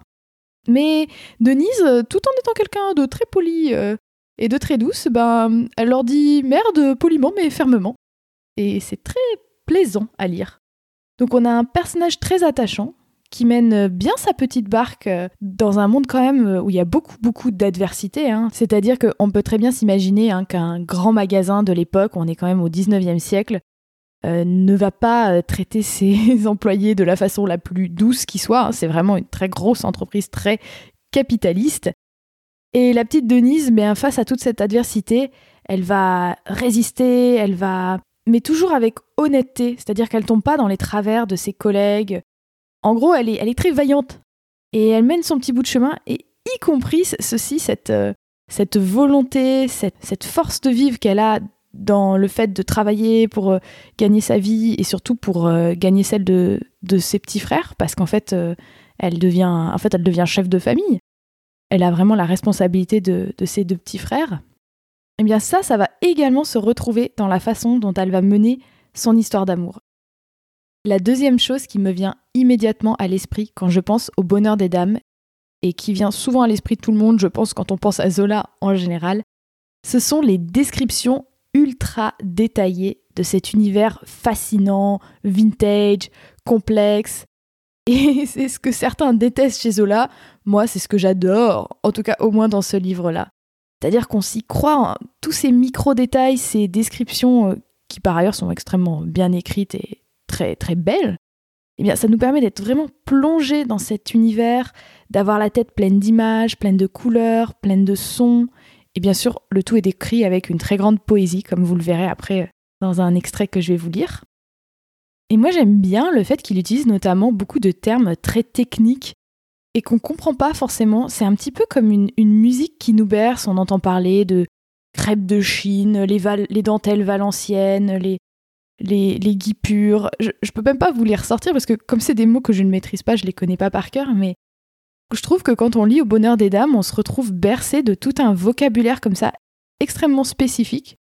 Mais 0.67 1.07
Denise, 1.39 1.81
euh, 1.81 2.03
tout 2.03 2.19
en 2.27 2.39
étant 2.39 2.53
quelqu'un 2.53 2.93
de 2.93 3.05
très 3.05 3.25
poli 3.29 3.73
euh, 3.73 3.97
et 4.37 4.47
de 4.47 4.57
très 4.57 4.77
douce, 4.77 5.07
ben, 5.11 5.67
elle 5.77 5.89
leur 5.89 6.03
dit 6.03 6.41
merde 6.43 6.97
poliment 6.97 7.33
mais 7.35 7.49
fermement. 7.49 7.95
Et 8.57 8.79
c'est 8.79 9.03
très 9.03 9.19
plaisant 9.65 10.07
à 10.17 10.27
lire. 10.27 10.59
Donc 11.19 11.33
on 11.33 11.45
a 11.45 11.51
un 11.51 11.63
personnage 11.63 12.19
très 12.19 12.43
attachant 12.43 12.93
qui 13.29 13.45
mène 13.45 13.87
bien 13.87 14.13
sa 14.17 14.33
petite 14.33 14.69
barque 14.69 15.07
euh, 15.07 15.27
dans 15.41 15.79
un 15.79 15.87
monde 15.87 16.05
quand 16.07 16.21
même 16.21 16.61
où 16.63 16.69
il 16.69 16.75
y 16.75 16.79
a 16.79 16.85
beaucoup 16.85 17.17
beaucoup 17.19 17.49
d'adversité. 17.49 18.29
Hein. 18.29 18.49
C'est-à-dire 18.53 18.97
qu'on 18.99 19.31
peut 19.31 19.41
très 19.41 19.57
bien 19.57 19.71
s'imaginer 19.71 20.31
hein, 20.31 20.45
qu'un 20.45 20.79
grand 20.79 21.11
magasin 21.11 21.63
de 21.63 21.73
l'époque, 21.73 22.11
on 22.15 22.27
est 22.27 22.35
quand 22.35 22.45
même 22.45 22.61
au 22.61 22.69
19e 22.69 23.17
siècle, 23.19 23.59
euh, 24.25 24.45
ne 24.45 24.75
va 24.75 24.91
pas 24.91 25.33
euh, 25.33 25.41
traiter 25.41 25.81
ses 25.81 26.47
employés 26.47 26.95
de 26.95 27.03
la 27.03 27.15
façon 27.15 27.45
la 27.45 27.57
plus 27.57 27.89
douce 27.89 28.25
qui 28.25 28.37
soit. 28.37 28.67
Hein. 28.67 28.71
C'est 28.71 28.87
vraiment 28.87 29.17
une 29.17 29.25
très 29.25 29.49
grosse 29.49 29.83
entreprise, 29.83 30.29
très 30.29 30.59
capitaliste. 31.11 31.91
Et 32.73 32.93
la 32.93 33.05
petite 33.05 33.27
Denise, 33.27 33.71
mais 33.71 33.93
face 33.95 34.17
à 34.17 34.25
toute 34.25 34.39
cette 34.39 34.61
adversité, 34.61 35.31
elle 35.65 35.83
va 35.83 36.35
résister, 36.45 37.35
elle 37.35 37.53
va, 37.53 37.99
mais 38.27 38.41
toujours 38.41 38.73
avec 38.73 38.95
honnêteté, 39.17 39.75
c'est-à-dire 39.77 40.09
qu'elle 40.09 40.25
tombe 40.25 40.43
pas 40.43 40.57
dans 40.57 40.67
les 40.67 40.77
travers 40.77 41.27
de 41.27 41.35
ses 41.35 41.53
collègues. 41.53 42.21
En 42.81 42.95
gros, 42.95 43.13
elle 43.13 43.29
est, 43.29 43.35
elle 43.35 43.49
est 43.49 43.57
très 43.57 43.71
vaillante 43.71 44.21
et 44.73 44.89
elle 44.89 45.03
mène 45.03 45.23
son 45.23 45.37
petit 45.37 45.53
bout 45.53 45.61
de 45.61 45.67
chemin, 45.67 45.95
et 46.07 46.25
y 46.45 46.59
compris 46.59 47.05
ceci, 47.19 47.59
cette, 47.59 47.91
euh, 47.91 48.13
cette 48.49 48.77
volonté, 48.77 49.67
cette, 49.67 49.95
cette 50.01 50.23
force 50.23 50.61
de 50.61 50.71
vivre 50.71 50.99
qu'elle 50.99 51.19
a 51.19 51.39
dans 51.73 52.17
le 52.17 52.27
fait 52.27 52.53
de 52.53 52.61
travailler 52.61 53.27
pour 53.27 53.51
euh, 53.51 53.59
gagner 53.97 54.21
sa 54.21 54.37
vie 54.37 54.75
et 54.77 54.83
surtout 54.83 55.15
pour 55.15 55.47
euh, 55.47 55.73
gagner 55.75 56.03
celle 56.03 56.23
de, 56.23 56.59
de, 56.81 56.97
ses 56.97 57.19
petits 57.19 57.39
frères, 57.39 57.75
parce 57.77 57.95
qu'en 57.95 58.05
fait, 58.05 58.35
elle 58.97 59.19
devient, 59.19 59.45
en 59.45 59.77
fait, 59.77 59.93
elle 59.93 60.03
devient 60.03 60.25
chef 60.25 60.49
de 60.49 60.59
famille. 60.59 60.99
Elle 61.69 61.83
a 61.83 61.91
vraiment 61.91 62.15
la 62.15 62.25
responsabilité 62.25 62.99
de, 62.99 63.33
de 63.37 63.45
ses 63.45 63.63
deux 63.63 63.77
petits 63.77 63.97
frères. 63.97 64.41
Eh 65.19 65.23
bien 65.23 65.39
ça, 65.39 65.63
ça 65.63 65.77
va 65.77 65.89
également 66.01 66.43
se 66.43 66.57
retrouver 66.57 67.13
dans 67.17 67.27
la 67.27 67.39
façon 67.39 67.77
dont 67.77 67.93
elle 67.93 68.11
va 68.11 68.21
mener 68.21 68.59
son 68.93 69.15
histoire 69.15 69.45
d'amour. 69.45 69.79
La 70.85 70.99
deuxième 70.99 71.39
chose 71.39 71.67
qui 71.67 71.79
me 71.79 71.91
vient 71.91 72.15
immédiatement 72.33 72.95
à 72.95 73.07
l'esprit 73.07 73.51
quand 73.55 73.69
je 73.69 73.79
pense 73.79 74.11
au 74.17 74.23
bonheur 74.23 74.57
des 74.57 74.69
dames, 74.69 74.99
et 75.63 75.73
qui 75.73 75.93
vient 75.93 76.11
souvent 76.11 76.41
à 76.41 76.47
l'esprit 76.47 76.75
de 76.75 76.81
tout 76.81 76.91
le 76.91 76.97
monde, 76.97 77.19
je 77.19 77.27
pense, 77.27 77.53
quand 77.53 77.71
on 77.71 77.77
pense 77.77 77.99
à 77.99 78.09
Zola 78.09 78.49
en 78.59 78.75
général, 78.75 79.23
ce 79.87 79.97
sont 79.97 80.21
les 80.21 80.37
descriptions 80.37 81.25
ultra 81.53 82.13
détaillé 82.21 83.01
de 83.15 83.23
cet 83.23 83.53
univers 83.53 84.01
fascinant, 84.05 84.99
vintage, 85.23 86.09
complexe. 86.45 87.25
Et 87.87 88.25
c'est 88.25 88.49
ce 88.49 88.59
que 88.59 88.71
certains 88.71 89.13
détestent 89.13 89.61
chez 89.61 89.71
Zola. 89.71 90.09
Moi, 90.45 90.67
c'est 90.67 90.79
ce 90.79 90.87
que 90.87 90.97
j'adore, 90.97 91.69
en 91.83 91.91
tout 91.91 92.03
cas 92.03 92.17
au 92.19 92.31
moins 92.31 92.49
dans 92.49 92.61
ce 92.61 92.77
livre-là. 92.77 93.29
C'est-à-dire 93.83 94.07
qu'on 94.07 94.21
s'y 94.21 94.43
croit, 94.43 94.91
hein. 94.91 94.95
tous 95.19 95.33
ces 95.33 95.51
micro-détails, 95.51 96.37
ces 96.37 96.69
descriptions 96.69 97.49
euh, 97.49 97.55
qui 97.89 97.99
par 97.99 98.15
ailleurs 98.15 98.33
sont 98.33 98.49
extrêmement 98.49 99.01
bien 99.01 99.33
écrites 99.33 99.75
et 99.75 99.99
très 100.25 100.55
très 100.55 100.75
belles, 100.75 101.17
eh 101.77 101.83
bien 101.83 101.97
ça 101.97 102.07
nous 102.07 102.17
permet 102.17 102.39
d'être 102.39 102.61
vraiment 102.61 102.87
plongé 103.03 103.65
dans 103.65 103.79
cet 103.79 104.13
univers, 104.13 104.71
d'avoir 105.09 105.37
la 105.37 105.49
tête 105.49 105.75
pleine 105.75 105.99
d'images, 105.99 106.57
pleine 106.57 106.77
de 106.77 106.87
couleurs, 106.87 107.55
pleine 107.55 107.83
de 107.83 107.93
sons, 107.93 108.47
et 108.95 109.01
bien 109.01 109.13
sûr, 109.13 109.41
le 109.49 109.63
tout 109.63 109.75
est 109.75 109.81
décrit 109.81 110.23
avec 110.23 110.49
une 110.49 110.59
très 110.59 110.77
grande 110.77 111.01
poésie, 111.01 111.43
comme 111.43 111.65
vous 111.65 111.75
le 111.75 111.83
verrez 111.83 112.07
après 112.07 112.51
dans 112.79 113.01
un 113.01 113.15
extrait 113.15 113.49
que 113.49 113.59
je 113.59 113.73
vais 113.73 113.77
vous 113.77 113.89
lire. 113.89 114.23
Et 115.29 115.35
moi 115.35 115.51
j'aime 115.51 115.81
bien 115.81 116.09
le 116.09 116.23
fait 116.23 116.41
qu'il 116.41 116.57
utilise 116.57 116.87
notamment 116.87 117.33
beaucoup 117.33 117.59
de 117.59 117.71
termes 117.71 118.15
très 118.15 118.43
techniques 118.43 119.13
et 119.73 119.81
qu'on 119.81 119.99
comprend 119.99 120.33
pas 120.33 120.53
forcément. 120.53 121.07
C'est 121.07 121.25
un 121.25 121.35
petit 121.35 121.51
peu 121.51 121.65
comme 121.69 121.91
une, 121.91 122.11
musique 122.17 122.77
qui 122.79 122.93
nous 122.93 123.05
berce. 123.05 123.47
On 123.47 123.57
entend 123.57 123.79
parler 123.79 124.25
de 124.25 124.45
crêpes 124.93 125.25
de 125.25 125.41
Chine, 125.41 126.03
les, 126.03 126.21
les 126.49 126.61
dentelles 126.61 127.03
valenciennes, 127.03 127.97
les, 128.79 129.35
guipures. 129.35 130.09
Je, 130.19 130.29
je 130.41 130.51
peux 130.51 130.61
même 130.61 130.77
pas 130.77 130.91
vous 130.91 131.03
les 131.03 131.15
ressortir 131.15 131.51
parce 131.51 131.65
que 131.65 131.73
comme 131.73 131.99
c'est 131.99 132.13
des 132.13 132.25
mots 132.25 132.41
que 132.41 132.53
je 132.53 132.63
ne 132.63 132.69
maîtrise 132.69 133.03
pas, 133.03 133.15
je 133.15 133.25
les 133.25 133.33
connais 133.33 133.57
pas 133.57 133.71
par 133.71 133.89
cœur, 133.89 134.13
mais 134.13 134.35
je 135.13 135.21
trouve 135.21 135.43
que 135.43 135.51
quand 135.51 135.75
on 135.75 135.85
lit 135.85 136.01
Au 136.01 136.05
bonheur 136.05 136.37
des 136.37 136.49
dames, 136.49 136.75
on 136.75 136.81
se 136.81 136.95
retrouve 136.95 137.31
bercé 137.31 137.83
de 137.83 137.93
tout 137.93 138.13
un 138.19 138.33
vocabulaire 138.33 139.01
comme 139.01 139.15
ça 139.15 139.31
extrêmement 139.79 140.23
spécifique 140.23 140.97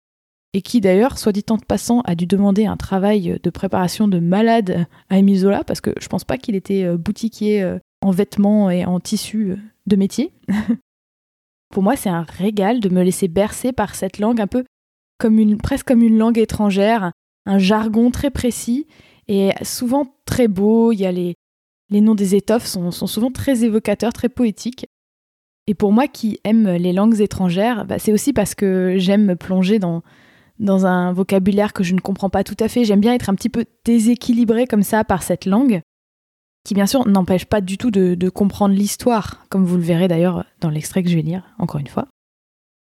et 0.53 0.61
qui 0.61 0.81
d'ailleurs, 0.81 1.19
soit 1.19 1.31
dit 1.31 1.45
en 1.49 1.57
passant, 1.57 2.01
a 2.01 2.15
dû 2.15 2.25
demander 2.25 2.65
un 2.65 2.77
travail 2.77 3.39
de 3.41 3.49
préparation 3.49 4.07
de 4.07 4.19
malade 4.19 4.87
à 5.09 5.19
Émile 5.19 5.39
Zola 5.39 5.63
parce 5.63 5.81
que 5.81 5.91
je 5.99 6.07
pense 6.07 6.23
pas 6.23 6.37
qu'il 6.37 6.55
était 6.55 6.85
euh, 6.85 6.97
boutiquier 6.97 7.61
euh, 7.61 7.77
en 8.01 8.11
vêtements 8.11 8.69
et 8.69 8.85
en 8.85 8.99
tissus 8.99 9.51
euh, 9.51 9.57
de 9.87 9.95
métier. 9.95 10.31
Pour 11.69 11.83
moi, 11.83 11.95
c'est 11.95 12.09
un 12.09 12.23
régal 12.23 12.79
de 12.79 12.89
me 12.89 13.03
laisser 13.03 13.27
bercer 13.27 13.71
par 13.71 13.95
cette 13.95 14.19
langue 14.19 14.41
un 14.41 14.47
peu 14.47 14.63
comme 15.19 15.37
une, 15.37 15.57
presque 15.57 15.87
comme 15.87 16.01
une 16.01 16.17
langue 16.17 16.39
étrangère, 16.39 17.11
un 17.45 17.59
jargon 17.59 18.09
très 18.09 18.31
précis 18.31 18.87
et 19.27 19.51
souvent 19.61 20.15
très 20.25 20.47
beau. 20.47 20.91
Il 20.91 20.99
y 20.99 21.05
a 21.05 21.11
les, 21.11 21.35
les 21.89 22.01
noms 22.01 22.15
des 22.15 22.35
étoffes 22.35 22.65
sont, 22.65 22.91
souvent 22.91 23.31
très 23.31 23.63
évocateurs, 23.63 24.13
très 24.13 24.29
poétiques. 24.29 24.87
Et 25.67 25.75
pour 25.75 25.91
moi 25.91 26.07
qui 26.07 26.39
aime 26.43 26.67
les 26.67 26.93
langues 26.93 27.19
étrangères, 27.19 27.85
bah, 27.85 27.99
c'est 27.99 28.13
aussi 28.13 28.33
parce 28.33 28.55
que 28.55 28.95
j'aime 28.97 29.25
me 29.25 29.35
plonger 29.35 29.77
dans, 29.77 30.01
dans 30.57 30.85
un 30.85 31.13
vocabulaire 31.13 31.73
que 31.73 31.83
je 31.83 31.93
ne 31.93 31.99
comprends 31.99 32.29
pas 32.29 32.43
tout 32.43 32.57
à 32.59 32.67
fait. 32.67 32.85
J'aime 32.85 33.01
bien 33.01 33.13
être 33.13 33.29
un 33.29 33.35
petit 33.35 33.49
peu 33.49 33.65
déséquilibré 33.85 34.65
comme 34.65 34.83
ça 34.83 35.03
par 35.03 35.21
cette 35.21 35.45
langue, 35.45 35.81
qui 36.63 36.73
bien 36.73 36.85
sûr 36.85 37.07
n'empêche 37.07 37.45
pas 37.45 37.61
du 37.61 37.77
tout 37.77 37.91
de, 37.91 38.29
comprendre 38.29 38.75
l'histoire, 38.75 39.45
comme 39.49 39.65
vous 39.65 39.77
le 39.77 39.83
verrez 39.83 40.07
d'ailleurs 40.07 40.45
dans 40.61 40.69
l'extrait 40.69 41.03
que 41.03 41.09
je 41.09 41.15
vais 41.15 41.21
lire, 41.21 41.43
encore 41.57 41.79
une 41.79 41.87
fois. 41.87 42.07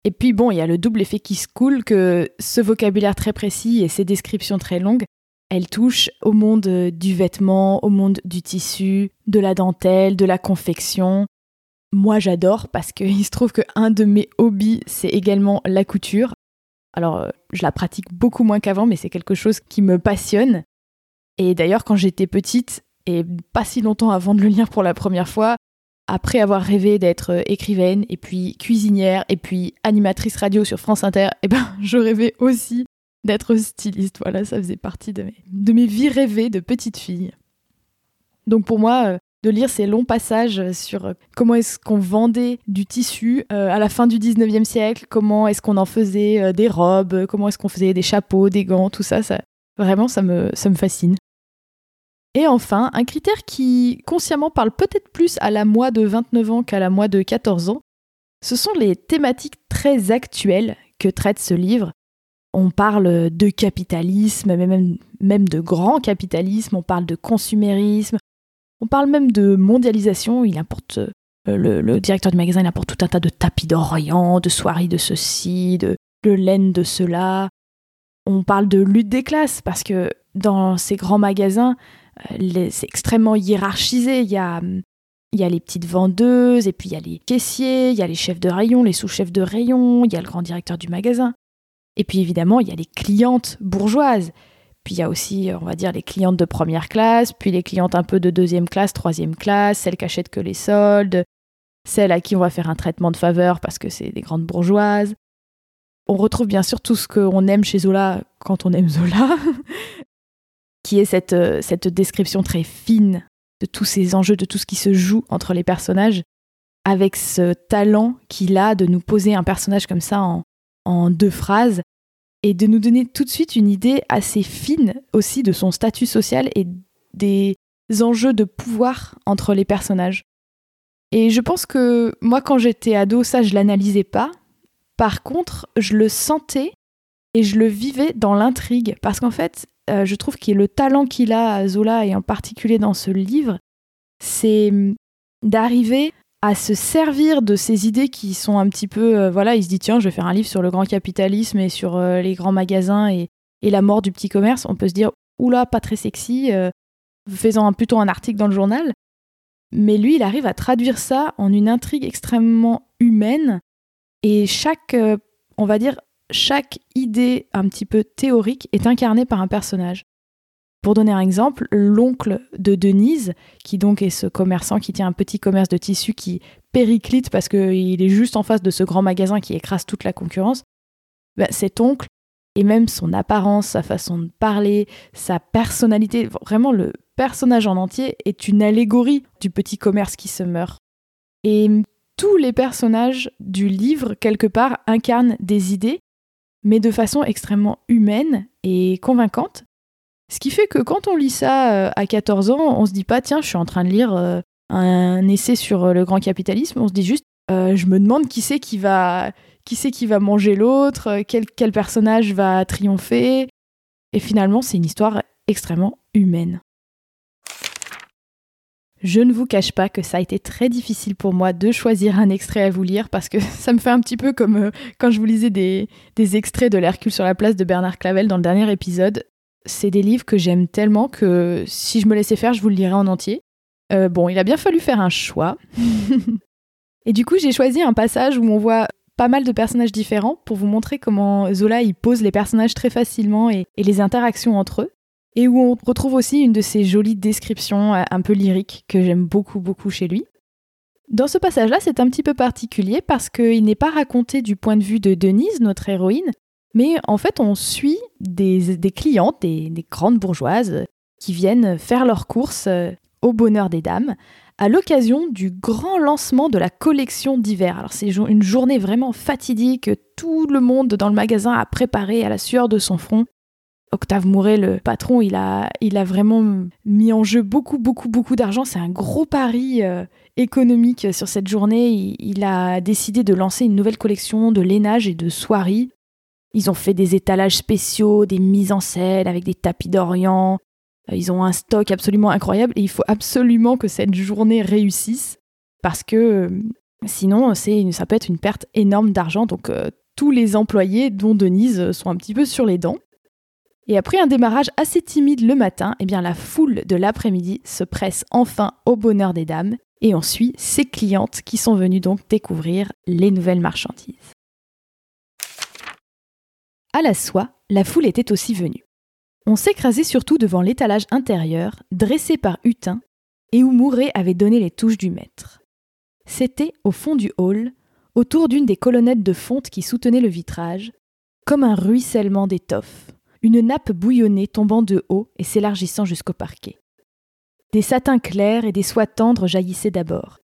Et 0.06 0.12
puis 0.12 0.34
bon, 0.34 0.50
il 0.51 0.58
y 0.58 0.62
a 0.62 0.68
le 0.68 0.78
double 0.78 1.01
effet 1.01 1.20
qui 1.20 1.36
se 1.36 1.48
coule 1.48 1.84
que 1.84 2.30
ce 2.39 2.62
vocabulaire 2.62 3.16
très 3.16 3.34
précis 3.34 3.84
et 3.84 3.89
ces 3.89 4.06
descriptions 4.06 4.58
très 4.58 4.80
longues, 4.80 5.04
elles 5.50 5.68
touchent 5.68 6.10
au 6.22 6.32
monde 6.32 6.89
du 6.92 7.13
vêtement, 7.13 7.84
au 7.84 7.89
monde 7.89 8.20
du 8.24 8.42
tissu, 8.42 9.12
de 9.28 9.39
la 9.39 9.56
dentelle, 9.56 10.16
de 10.16 10.25
la 10.25 10.38
confection. 10.38 11.25
Moi 11.92 12.20
j'adore 12.20 12.70
parce 12.70 12.92
qu'il 12.92 13.25
se 13.25 13.30
trouve 13.30 13.51
que 13.51 13.62
un 13.75 13.92
de 13.92 14.06
mes 14.06 14.30
hobbies, 14.38 14.80
c'est 14.88 15.10
également 15.10 15.62
la 15.66 15.84
couture. 15.84 16.34
Alors, 16.94 17.18
euh, 17.18 17.30
je 17.54 17.62
la 17.62 17.72
pratique 17.72 18.12
beaucoup 18.12 18.44
moins 18.44 18.60
qu'avant, 18.60 18.86
mais 18.86 18.96
c'est 18.96 19.10
quelque 19.10 19.36
chose 19.36 19.60
qui 19.60 19.82
me 19.82 20.00
passionne. 20.00 20.63
Et 21.38 21.56
d'ailleurs, 21.56 21.84
quand 21.84 21.96
j'étais 21.96 22.28
petite, 22.28 22.84
et 23.06 23.24
pas 23.53 23.65
si 23.65 23.82
longtemps 23.82 24.12
avant 24.12 24.36
de 24.36 24.41
le 24.41 24.48
lire 24.48 24.70
pour 24.70 24.84
la 24.84 24.94
première 24.94 25.27
fois, 25.27 25.56
après 26.10 26.39
avoir 26.39 26.62
rêvé 26.62 27.00
d'être 27.00 27.32
euh, 27.32 27.41
écrivaine, 27.46 28.06
et 28.10 28.18
puis 28.18 28.58
cuisinière, 28.58 29.24
et 29.29 29.38
puis 29.38 29.75
animatrice 29.84 30.36
radio 30.36 30.63
sur 30.63 30.79
France 30.79 31.03
Inter, 31.03 31.29
eh 31.44 31.48
ben, 31.48 31.68
je 31.82 31.98
rêvais 31.98 32.34
aussi 32.39 32.86
d'être 33.24 33.56
styliste. 33.56 34.20
Voilà, 34.24 34.44
ça 34.46 34.58
faisait 34.58 34.75
partie 34.75 35.13
de 35.13 35.24
mes, 35.24 35.36
de 35.51 35.74
mes 35.74 35.86
vies 35.86 36.10
rêvées 36.10 36.50
de 36.50 36.60
petite 36.60 36.98
fille. 36.98 37.32
Donc 38.48 38.65
pour 38.65 38.79
moi, 38.79 39.03
euh, 39.06 39.18
de 39.44 39.50
lire 39.50 39.70
ces 39.70 39.86
longs 39.86 40.03
passages 40.03 40.72
sur 40.72 41.06
euh, 41.06 41.13
comment 41.36 41.56
est-ce 41.56 41.77
qu'on 41.79 42.00
vendait 42.00 42.60
du 42.68 42.86
tissu 42.86 43.46
à 43.50 43.79
la 43.79 43.88
fin 43.88 44.08
du 44.08 44.18
19e 44.18 44.65
siècle, 44.65 45.06
comment 45.10 45.48
est-ce 45.48 45.62
qu'on 45.62 45.77
en 45.77 45.86
faisait 45.86 46.51
des 46.51 46.68
robes, 46.68 47.25
comment 47.27 47.48
est-ce 47.48 47.58
qu'on 47.58 47.70
faisait 47.70 47.94
des 47.94 48.01
chapeaux, 48.01 48.50
des 48.50 48.65
gants, 48.65 48.89
tout 48.89 49.03
ça, 49.03 49.24
ça 49.24 49.39
vraiment 49.77 50.10
ça 50.10 50.22
me, 50.22 50.50
ça 50.53 50.70
me 50.70 50.75
fascine. 50.75 51.15
Et 52.36 52.45
enfin, 52.45 52.89
un 52.93 53.03
critère 53.05 53.43
qui 53.45 54.03
consciemment 54.05 54.51
parle 54.51 54.71
peut-être 54.71 55.09
plus 55.09 55.38
à 55.41 55.50
la 55.50 55.65
moi 55.65 55.91
de 55.91 56.05
29 56.05 56.51
ans 56.51 56.63
qu'à 56.63 56.79
la 56.79 56.89
moi 56.89 57.07
de 57.07 57.21
14 57.21 57.69
ans, 57.69 57.81
ce 58.43 58.55
sont 58.55 58.74
les 58.74 58.95
thématiques 58.95 59.59
très 59.67 60.12
actuelles 60.12 60.77
que 61.00 61.09
traite 61.09 61.39
ce 61.39 61.53
livre. 61.53 61.91
On 62.53 62.71
parle 62.71 63.29
de 63.29 63.50
capitalisme, 63.50 64.55
même, 65.21 65.50
de 65.50 65.59
grand 65.59 66.00
capitalisme, 66.00 66.75
on 66.75 66.81
parle 66.81 67.05
de 67.05 67.15
consumérisme, 67.15 68.17
on 68.81 68.88
parle 68.88 69.09
même 69.09 69.31
de 69.31 69.55
mondialisation. 69.55 70.45
Il 70.45 70.57
importe 70.57 71.00
euh, 71.48 71.81
le, 71.81 72.00
directeur 72.00 72.31
du 72.31 72.38
magasin, 72.38 72.62
il 72.62 72.67
importe 72.67 72.95
tout 72.95 73.05
un 73.05 73.07
tas 73.07 73.19
de 73.19 73.29
tapis 73.29 73.67
d'Orient, 73.67 74.39
de 74.39 74.50
soieries 74.50 74.88
de 74.88 74.98
ceci, 74.98 75.77
de, 75.77 75.95
laine 76.24 76.71
de 76.71 76.83
cela. 76.83 77.50
On 78.25 78.43
parle 78.43 78.67
de 78.67 78.79
lutte 78.79 79.09
des 79.09 79.24
classes 79.24 79.62
parce 79.62 79.83
que 79.83 80.09
dans 80.36 80.77
ces 80.77 80.95
grands 80.95 81.17
magasins, 81.19 81.75
c'est 82.70 82.88
extrêmement 82.88 83.36
hiérarchisé. 83.36 84.22
Il 84.22 84.30
y 84.30 84.38
a 84.38 84.62
il 85.32 85.40
y 85.40 85.44
a 85.44 85.50
les 85.50 85.60
petites 85.60 85.86
vendeuses, 85.86 86.68
et 86.68 86.74
puis 86.74 86.90
il 86.90 86.94
y 86.94 86.96
a 86.96 87.00
les 87.00 87.20
caissiers, 87.20 87.92
il 87.92 87.96
y 87.96 88.02
a 88.02 88.08
les 88.08 88.16
chefs 88.16 88.40
de 88.40 88.50
rayon, 88.50 88.84
les 88.84 88.94
sous-chefs 88.94 89.32
de 89.32 89.42
rayon, 89.42 90.04
il 90.06 90.14
y 90.14 90.16
a 90.16 90.22
le 90.22 90.28
grand 90.28 90.42
directeur 90.42 90.78
du 90.78 90.88
magasin. 90.88 91.34
Et 91.98 92.04
puis 92.04 92.20
évidemment, 92.20 92.60
il 92.60 92.68
y 92.68 92.72
a 92.72 92.76
les 92.76 92.86
clientes 92.86 93.58
bourgeoises. 93.60 94.32
Puis 94.84 94.96
il 94.96 95.00
y 95.00 95.02
a 95.04 95.10
aussi, 95.10 95.52
on 95.62 95.66
va 95.66 95.76
dire, 95.76 95.92
les 95.92 96.02
clientes 96.02 96.38
de 96.38 96.46
première 96.46 96.90
classe, 96.90 97.34
puis 97.34 97.52
les 97.52 97.62
clientes 97.62 97.94
un 97.94 98.04
peu 98.04 98.20
de 98.20 98.30
deuxième 98.30 98.68
classe, 98.68 98.94
troisième 98.94 99.36
classe, 99.36 99.80
celles 99.80 99.98
qui 99.98 100.06
achètent 100.06 100.30
que 100.30 100.40
les 100.40 100.54
soldes, 100.54 101.24
celles 101.88 102.12
à 102.12 102.22
qui 102.22 102.36
on 102.36 102.40
va 102.40 102.50
faire 102.50 102.70
un 102.70 102.76
traitement 102.76 103.12
de 103.12 103.18
faveur 103.18 103.60
parce 103.60 103.78
que 103.78 103.90
c'est 103.90 104.10
des 104.10 104.22
grandes 104.22 104.46
bourgeoises. 104.46 105.14
On 106.08 106.16
retrouve 106.16 106.48
bien 106.48 106.64
sûr 106.64 106.82
tout 106.82 106.96
ce 106.96 107.08
qu'on 107.08 107.48
aime 107.48 107.64
chez 107.64 107.80
Zola 107.80 108.22
quand 108.40 108.66
on 108.66 108.72
aime 108.72 108.90
Zola, 108.90 109.36
qui 110.89 111.00
est 111.00 111.05
cette, 111.05 111.34
euh, 111.34 111.62
cette 111.62 111.88
description 111.88 112.41
très 112.41 112.63
fine 112.63 113.24
de 113.62 113.67
tous 113.67 113.86
ces 113.86 114.15
enjeux, 114.15 114.36
de 114.36 114.46
tout 114.46 114.58
ce 114.58 114.65
qui 114.65 114.75
se 114.75 114.91
joue 114.91 115.24
entre 115.29 115.53
les 115.53 115.63
personnages, 115.63 116.24
avec 116.84 117.15
ce 117.15 117.53
talent 117.53 118.15
qu'il 118.27 118.58
a 118.58 118.74
de 118.74 118.88
nous 118.88 119.00
poser 119.00 119.36
un 119.36 119.43
personnage 119.43 119.86
comme 119.86 120.01
ça 120.01 120.19
en, 120.24 120.41
en 120.86 121.12
deux 121.12 121.29
phrases 121.29 121.84
et 122.41 122.55
de 122.55 122.65
nous 122.65 122.79
donner 122.79 123.05
tout 123.05 123.24
de 123.24 123.29
suite 123.29 123.55
une 123.55 123.69
idée 123.69 124.01
assez 124.10 124.41
fine 124.41 124.96
aussi 125.13 125.43
de 125.43 125.51
son 125.51 125.69
statut 125.69 126.08
social 126.08 126.50
et 126.55 126.65
des 127.13 127.55
enjeux 128.01 128.34
de 128.34 128.46
pouvoir 128.46 129.19
entre 129.27 129.53
les 129.53 129.65
personnages. 129.65 130.24
Et 131.12 131.29
je 131.29 131.41
pense 131.41 131.67
que 131.67 132.15
moi, 132.19 132.41
quand 132.41 132.58
j'étais 132.58 132.96
ado, 132.96 133.24
ça, 133.24 133.43
je 133.43 133.53
l'analysais 133.53 134.03
pas. 134.03 134.31
Par 134.98 135.22
contre, 135.22 135.69
je 135.77 135.96
le 135.96 136.10
sentais 136.10 136.72
et 137.36 137.43
je 137.43 137.60
le 137.60 137.67
vivais 137.67 138.13
dans 138.13 138.34
l'intrigue. 138.34 138.96
Parce 139.03 139.19
qu'en 139.19 139.31
fait, 139.31 139.67
euh, 139.89 140.05
je 140.05 140.15
trouve 140.15 140.38
que 140.38 140.51
le 140.51 140.67
talent 140.67 141.05
qu'il 141.05 141.34
a, 141.34 141.67
Zola, 141.67 142.05
et 142.05 142.15
en 142.15 142.22
particulier 142.22 142.79
dans 142.79 142.93
ce 142.93 143.12
livre, 143.12 143.60
c'est 144.22 144.72
d'arriver 145.43 146.13
à 146.41 146.55
se 146.55 146.74
servir 146.74 147.41
de 147.41 147.55
ces 147.55 147.88
idées 147.88 148.10
qui 148.10 148.34
sont 148.34 148.60
un 148.60 148.69
petit 148.69 148.88
peu 148.88 149.17
euh, 149.17 149.29
voilà 149.29 149.55
il 149.55 149.63
se 149.63 149.67
dit 149.67 149.79
tiens 149.79 150.00
je 150.00 150.05
vais 150.05 150.12
faire 150.12 150.25
un 150.25 150.34
livre 150.34 150.48
sur 150.48 150.62
le 150.62 150.72
grand 150.72 150.86
capitalisme 150.86 151.60
et 151.60 151.67
sur 151.67 151.98
euh, 151.98 152.22
les 152.22 152.34
grands 152.34 152.53
magasins 152.53 153.10
et, 153.10 153.29
la 153.62 153.81
mort 153.81 154.01
du 154.01 154.13
petit 154.13 154.29
commerce. 154.29 154.65
On 154.69 154.75
peut 154.75 154.88
se 154.88 154.93
dire 154.93 155.12
oula 155.38 155.65
pas 155.65 155.81
très 155.81 155.98
sexy 155.98 156.51
faisant 157.29 157.74
plutôt 157.74 158.00
un 158.00 158.08
article 158.08 158.39
dans 158.39 158.48
le 158.48 158.53
journal. 158.53 158.93
Mais 159.74 159.98
lui 159.98 160.15
il 160.15 160.24
arrive 160.24 160.46
à 160.46 160.53
traduire 160.53 160.98
ça 160.98 161.34
en 161.38 161.51
une 161.51 161.67
intrigue 161.67 162.05
extrêmement 162.05 162.88
humaine. 163.01 163.60
Et 164.24 164.48
chaque 164.48 164.96
on 165.58 165.65
va 165.65 165.77
dire 165.77 166.00
chaque 166.31 166.79
idée 166.95 167.48
un 167.53 167.67
petit 167.67 167.86
peu 167.86 168.03
théorique 168.03 168.69
est 168.71 168.88
incarnée 168.88 169.25
par 169.25 169.41
un 169.41 169.48
personnage 169.48 170.05
pour 170.81 170.93
donner 170.93 171.12
un 171.12 171.19
exemple, 171.19 171.67
l'oncle 171.71 172.41
de 172.57 172.75
Denise, 172.75 173.33
qui 173.63 173.77
donc 173.77 174.01
est 174.01 174.09
ce 174.09 174.27
commerçant 174.27 174.79
qui 174.79 174.93
tient 174.93 175.07
un 175.07 175.13
petit 175.13 175.39
commerce 175.39 175.67
de 175.67 175.77
tissus 175.77 176.13
qui 176.13 176.41
périclite 176.71 177.29
parce 177.29 177.50
qu'il 177.50 178.01
est 178.01 178.09
juste 178.09 178.38
en 178.38 178.43
face 178.43 178.62
de 178.62 178.71
ce 178.71 178.83
grand 178.83 179.01
magasin 179.01 179.41
qui 179.41 179.53
écrase 179.53 179.86
toute 179.86 180.05
la 180.05 180.13
concurrence, 180.13 180.63
bah, 181.36 181.48
cet 181.50 181.81
oncle, 181.81 182.07
et 182.55 182.63
même 182.63 182.88
son 182.88 183.13
apparence, 183.13 183.67
sa 183.67 183.83
façon 183.83 184.17
de 184.17 184.31
parler, 184.39 184.88
sa 185.13 185.39
personnalité, 185.39 186.27
vraiment 186.41 186.71
le 186.71 186.93
personnage 187.15 187.67
en 187.67 187.77
entier 187.77 188.15
est 188.25 188.48
une 188.48 188.63
allégorie 188.63 189.24
du 189.39 189.50
petit 189.50 189.77
commerce 189.77 190.15
qui 190.15 190.27
se 190.27 190.43
meurt. 190.43 190.79
Et 191.43 191.69
tous 192.17 192.38
les 192.38 192.53
personnages 192.53 193.31
du 193.39 193.67
livre, 193.67 194.13
quelque 194.13 194.48
part, 194.48 194.79
incarnent 194.88 195.38
des 195.39 195.74
idées, 195.74 196.00
mais 196.63 196.80
de 196.80 196.92
façon 196.92 197.24
extrêmement 197.24 197.80
humaine 197.88 198.48
et 198.63 198.98
convaincante. 199.00 199.63
Ce 200.32 200.39
qui 200.39 200.51
fait 200.51 200.68
que 200.68 200.80
quand 200.80 201.08
on 201.08 201.16
lit 201.16 201.32
ça 201.32 201.74
euh, 201.74 201.92
à 201.96 202.06
14 202.06 202.51
ans, 202.51 202.80
on 202.80 202.86
se 202.86 202.94
dit 202.94 203.04
pas, 203.04 203.22
tiens, 203.22 203.42
je 203.42 203.48
suis 203.48 203.58
en 203.58 203.66
train 203.66 203.84
de 203.84 203.89
lire 203.89 204.13
euh, 204.13 204.42
un 204.70 205.28
essai 205.28 205.56
sur 205.56 205.86
euh, 205.86 205.94
le 205.94 206.06
grand 206.06 206.20
capitalisme, 206.20 206.80
on 206.80 206.88
se 206.88 206.94
dit 206.94 207.04
juste, 207.04 207.25
je 207.50 207.88
me 207.88 208.00
demande 208.00 208.28
qui 208.28 208.42
c'est 208.42 208.60
qui 208.60 208.78
va, 208.78 209.32
qui 209.66 209.75
c'est 209.75 209.89
qui 209.89 210.06
va 210.06 210.20
manger 210.20 210.56
l'autre, 210.56 211.22
quel, 211.28 211.48
quel 211.48 211.72
personnage 211.72 212.32
va 212.32 212.63
triompher. 212.63 213.48
Et 214.13 214.20
finalement, 214.20 214.62
c'est 214.62 214.78
une 214.78 214.86
histoire 214.86 215.24
extrêmement 215.48 215.98
humaine. 216.13 216.62
Je 219.01 219.22
ne 219.22 219.32
vous 219.32 219.46
cache 219.46 219.72
pas 219.72 219.89
que 219.89 220.01
ça 220.01 220.18
a 220.18 220.22
été 220.22 220.39
très 220.39 220.70
difficile 220.70 221.15
pour 221.15 221.34
moi 221.34 221.53
de 221.53 221.72
choisir 221.72 222.20
un 222.20 222.29
extrait 222.29 222.63
à 222.63 222.70
vous 222.70 222.84
lire 222.84 223.10
parce 223.10 223.29
que 223.29 223.39
ça 223.60 223.74
me 223.74 223.79
fait 223.79 223.89
un 223.89 224.00
petit 224.00 224.18
peu 224.18 224.34
comme 224.34 224.72
quand 224.98 225.12
je 225.12 225.20
vous 225.20 225.25
lisais 225.25 225.50
des, 225.50 225.88
des 226.15 226.36
extraits 226.36 226.72
de 226.72 226.77
l'Hercule 226.77 227.12
sur 227.12 227.24
la 227.24 227.36
place 227.36 227.56
de 227.56 227.63
Bernard 227.63 227.98
Clavel 227.98 228.27
dans 228.27 228.38
le 228.38 228.44
dernier 228.44 228.72
épisode 228.72 229.24
c'est 229.65 229.91
des 229.91 230.01
livres 230.01 230.25
que 230.25 230.38
j'aime 230.38 230.68
tellement 230.68 231.08
que 231.08 231.63
si 231.68 232.01
je 232.01 232.08
me 232.08 232.15
laissais 232.15 232.36
faire, 232.36 232.53
je 232.53 232.62
vous 232.62 232.70
le 232.70 232.75
lirais 232.75 232.94
en 232.94 233.08
entier. 233.08 233.41
Euh, 233.91 234.10
bon, 234.10 234.29
il 234.29 234.38
a 234.38 234.44
bien 234.44 234.58
fallu 234.58 234.79
faire 234.79 235.00
un 235.00 235.10
choix. 235.10 235.58
et 237.06 237.13
du 237.13 237.25
coup, 237.25 237.38
j'ai 237.39 237.51
choisi 237.51 237.82
un 237.82 237.94
passage 237.94 238.38
où 238.38 238.44
on 238.44 238.58
voit 238.58 238.88
pas 239.18 239.27
mal 239.27 239.44
de 239.44 239.51
personnages 239.51 239.91
différents 239.91 240.39
pour 240.46 240.58
vous 240.58 240.68
montrer 240.68 240.98
comment 240.98 241.53
Zola 241.53 241.82
il 241.82 241.94
pose 241.94 242.22
les 242.22 242.32
personnages 242.32 242.74
très 242.74 242.89
facilement 242.89 243.50
et, 243.50 243.65
et 243.75 243.84
les 243.84 244.01
interactions 244.01 244.58
entre 244.58 244.84
eux. 244.84 244.91
Et 245.39 245.48
où 245.48 245.58
on 245.58 245.77
retrouve 245.88 246.15
aussi 246.15 246.41
une 246.41 246.51
de 246.51 246.60
ces 246.60 246.84
jolies 246.84 247.15
descriptions 247.15 247.93
euh, 247.93 248.03
un 248.12 248.19
peu 248.19 248.34
lyriques 248.34 248.84
que 248.89 249.01
j'aime 249.01 249.24
beaucoup, 249.24 249.62
beaucoup 249.62 249.89
chez 249.89 250.10
lui. 250.10 250.25
Dans 251.08 251.27
ce 251.27 251.38
passage-là, 251.38 251.77
c'est 251.79 252.01
un 252.01 252.10
petit 252.10 252.24
peu 252.24 252.34
particulier 252.34 253.00
parce 253.00 253.29
qu'il 253.29 253.63
n'est 253.63 253.74
pas 253.74 253.89
raconté 253.89 254.41
du 254.41 254.58
point 254.58 254.75
de 254.75 254.84
vue 254.84 255.00
de 255.00 255.13
Denise, 255.13 255.62
notre 255.62 255.88
héroïne, 255.88 256.29
mais 256.74 256.98
en 257.08 257.17
fait, 257.17 257.39
on 257.39 257.55
suit 257.55 258.00
des, 258.19 258.75
des 258.75 258.91
clientes, 258.91 259.38
des, 259.41 259.86
grandes 259.89 260.19
bourgeoises, 260.19 260.84
qui 261.22 261.31
viennent 261.31 261.79
faire 261.79 262.03
leurs 262.03 262.27
courses 262.27 262.67
euh, 262.67 262.91
au 263.22 263.31
bonheur 263.31 263.69
des 263.69 263.81
dames, 263.81 264.15
à 264.58 264.67
l'occasion 264.67 265.27
du 265.31 265.51
grand 265.51 266.00
lancement 266.00 266.50
de 266.50 266.58
la 266.58 266.69
collection 266.69 267.38
d'hiver. 267.38 267.79
Alors 267.79 267.93
c'est 267.93 268.10
une 268.10 268.43
journée 268.43 268.77
vraiment 268.77 269.13
fatidique, 269.13 269.89
tout 270.17 270.48
le 270.48 270.60
monde 270.60 270.89
dans 270.89 271.08
le 271.08 271.15
magasin 271.15 271.53
a 271.53 271.65
préparé 271.65 272.25
à 272.25 272.29
la 272.29 272.38
sueur 272.38 272.67
de 272.67 272.77
son 272.77 272.98
front. 272.98 273.24
Octave 273.91 274.27
Mouret, 274.27 274.58
le 274.58 274.77
patron, 274.77 275.22
il 275.22 275.36
a, 275.36 275.69
il 275.81 275.98
a 275.98 276.03
vraiment 276.03 276.67
mis 276.86 277.12
en 277.12 277.24
jeu 277.24 277.41
beaucoup, 277.41 277.79
beaucoup, 277.79 278.08
beaucoup 278.08 278.36
d'argent. 278.36 278.63
C'est 278.63 278.79
un 278.79 278.89
gros 278.89 279.25
pari 279.25 279.84
euh, 279.84 280.05
économique 280.38 281.08
sur 281.12 281.27
cette 281.27 281.48
journée. 281.48 282.15
Il, 282.19 282.43
a 282.43 282.81
décidé 282.81 283.24
de 283.24 283.34
lancer 283.34 283.65
une 283.65 283.75
nouvelle 283.75 283.98
collection 283.98 284.51
de 284.51 284.62
lainage 284.62 285.08
et 285.08 285.15
de 285.15 285.29
soieries. 285.29 285.89
Ils 286.53 286.69
ont 286.69 286.75
fait 286.75 286.93
des 286.93 287.15
étalages 287.15 287.58
spéciaux, 287.58 288.25
des 288.25 288.39
mises 288.39 288.72
en 288.72 288.79
scène 288.79 289.27
avec 289.27 289.43
des 289.43 289.55
tapis 289.55 289.89
d'Orient, 289.89 290.60
euh, 291.12 291.15
ils 291.15 291.31
ont 291.31 291.43
un 291.43 291.51
stock 291.51 291.91
absolument 291.91 292.29
incroyable 292.29 292.74
et 292.75 292.81
il 292.81 292.89
faut 292.89 293.03
absolument 293.08 293.77
que 293.77 293.88
cette 293.88 294.13
journée 294.13 294.62
réussisse 294.62 295.38
parce 295.81 296.03
que 296.03 296.15
euh, 296.15 296.50
sinon 297.05 297.53
ça 297.55 298.05
peut 298.05 298.15
être 298.15 298.27
une 298.27 298.39
perte 298.39 298.65
énorme 298.74 299.12
d'argent. 299.12 299.46
Donc 299.46 299.69
euh, 299.69 299.89
tous 300.15 300.31
les 300.31 300.55
employés, 300.55 301.10
dont 301.10 301.36
Denise, 301.36 301.91
sont 301.91 302.10
un 302.10 302.15
petit 302.15 302.34
peu 302.34 302.46
sur 302.46 302.65
les 302.65 302.77
dents. 302.77 302.98
Et 303.89 303.98
après 303.98 304.19
un 304.19 304.27
démarrage 304.27 304.69
assez 304.77 305.01
timide 305.01 305.41
le 305.41 305.55
matin, 305.55 305.96
eh 306.00 306.05
bien 306.05 306.22
la 306.22 306.36
foule 306.36 306.84
de 306.86 306.96
l'après-midi 306.96 307.60
se 307.65 307.84
presse 307.84 308.24
enfin 308.29 308.74
au 308.86 308.96
bonheur 308.96 309.34
des 309.34 309.46
dames 309.46 309.77
et 310.01 310.13
on 310.13 310.22
suit 310.22 310.53
ses 310.58 310.86
clientes 310.86 311.41
qui 311.41 311.58
sont 311.58 311.74
venues 311.74 312.00
donc 312.00 312.19
découvrir 312.29 312.91
les 313.08 313.31
nouvelles 313.31 313.60
marchandises. 313.60 314.34
À 316.93 317.01
la 317.01 317.15
soie, 317.15 317.50
la 317.72 317.84
foule 317.84 318.05
était 318.05 318.31
aussi 318.31 318.53
venue. 318.53 318.86
On 319.48 319.55
s'écrasait 319.55 320.03
surtout 320.03 320.38
devant 320.38 320.62
l'étalage 320.62 321.08
intérieur, 321.10 321.81
dressé 321.91 322.38
par 322.38 322.60
Hutin, 322.63 323.01
et 323.51 323.63
où 323.63 323.72
Mouret 323.72 324.12
avait 324.13 324.36
donné 324.36 324.60
les 324.60 324.69
touches 324.69 325.00
du 325.00 325.10
maître. 325.10 325.63
C'était, 326.27 326.74
au 326.84 326.91
fond 326.91 327.15
du 327.15 327.31
hall, 327.39 327.72
autour 328.13 328.50
d'une 328.50 328.67
des 328.67 328.77
colonnettes 328.77 329.24
de 329.24 329.34
fonte 329.34 329.72
qui 329.72 329.81
soutenaient 329.81 330.22
le 330.22 330.27
vitrage, 330.27 330.91
comme 331.48 331.63
un 331.63 331.74
ruissellement 331.74 332.46
d'étoffe, 332.46 333.08
une 333.41 333.62
nappe 333.62 333.91
bouillonnée 333.91 334.48
tombant 334.48 334.81
de 334.81 335.05
haut 335.10 335.31
et 335.38 335.43
s'élargissant 335.43 336.05
jusqu'au 336.05 336.34
parquet. 336.34 336.77
Des 337.72 337.81
satins 337.81 338.19
clairs 338.19 338.65
et 338.65 338.72
des 338.72 338.84
soies 338.84 339.08
tendres 339.08 339.48
jaillissaient 339.48 339.91
d'abord. 339.91 340.39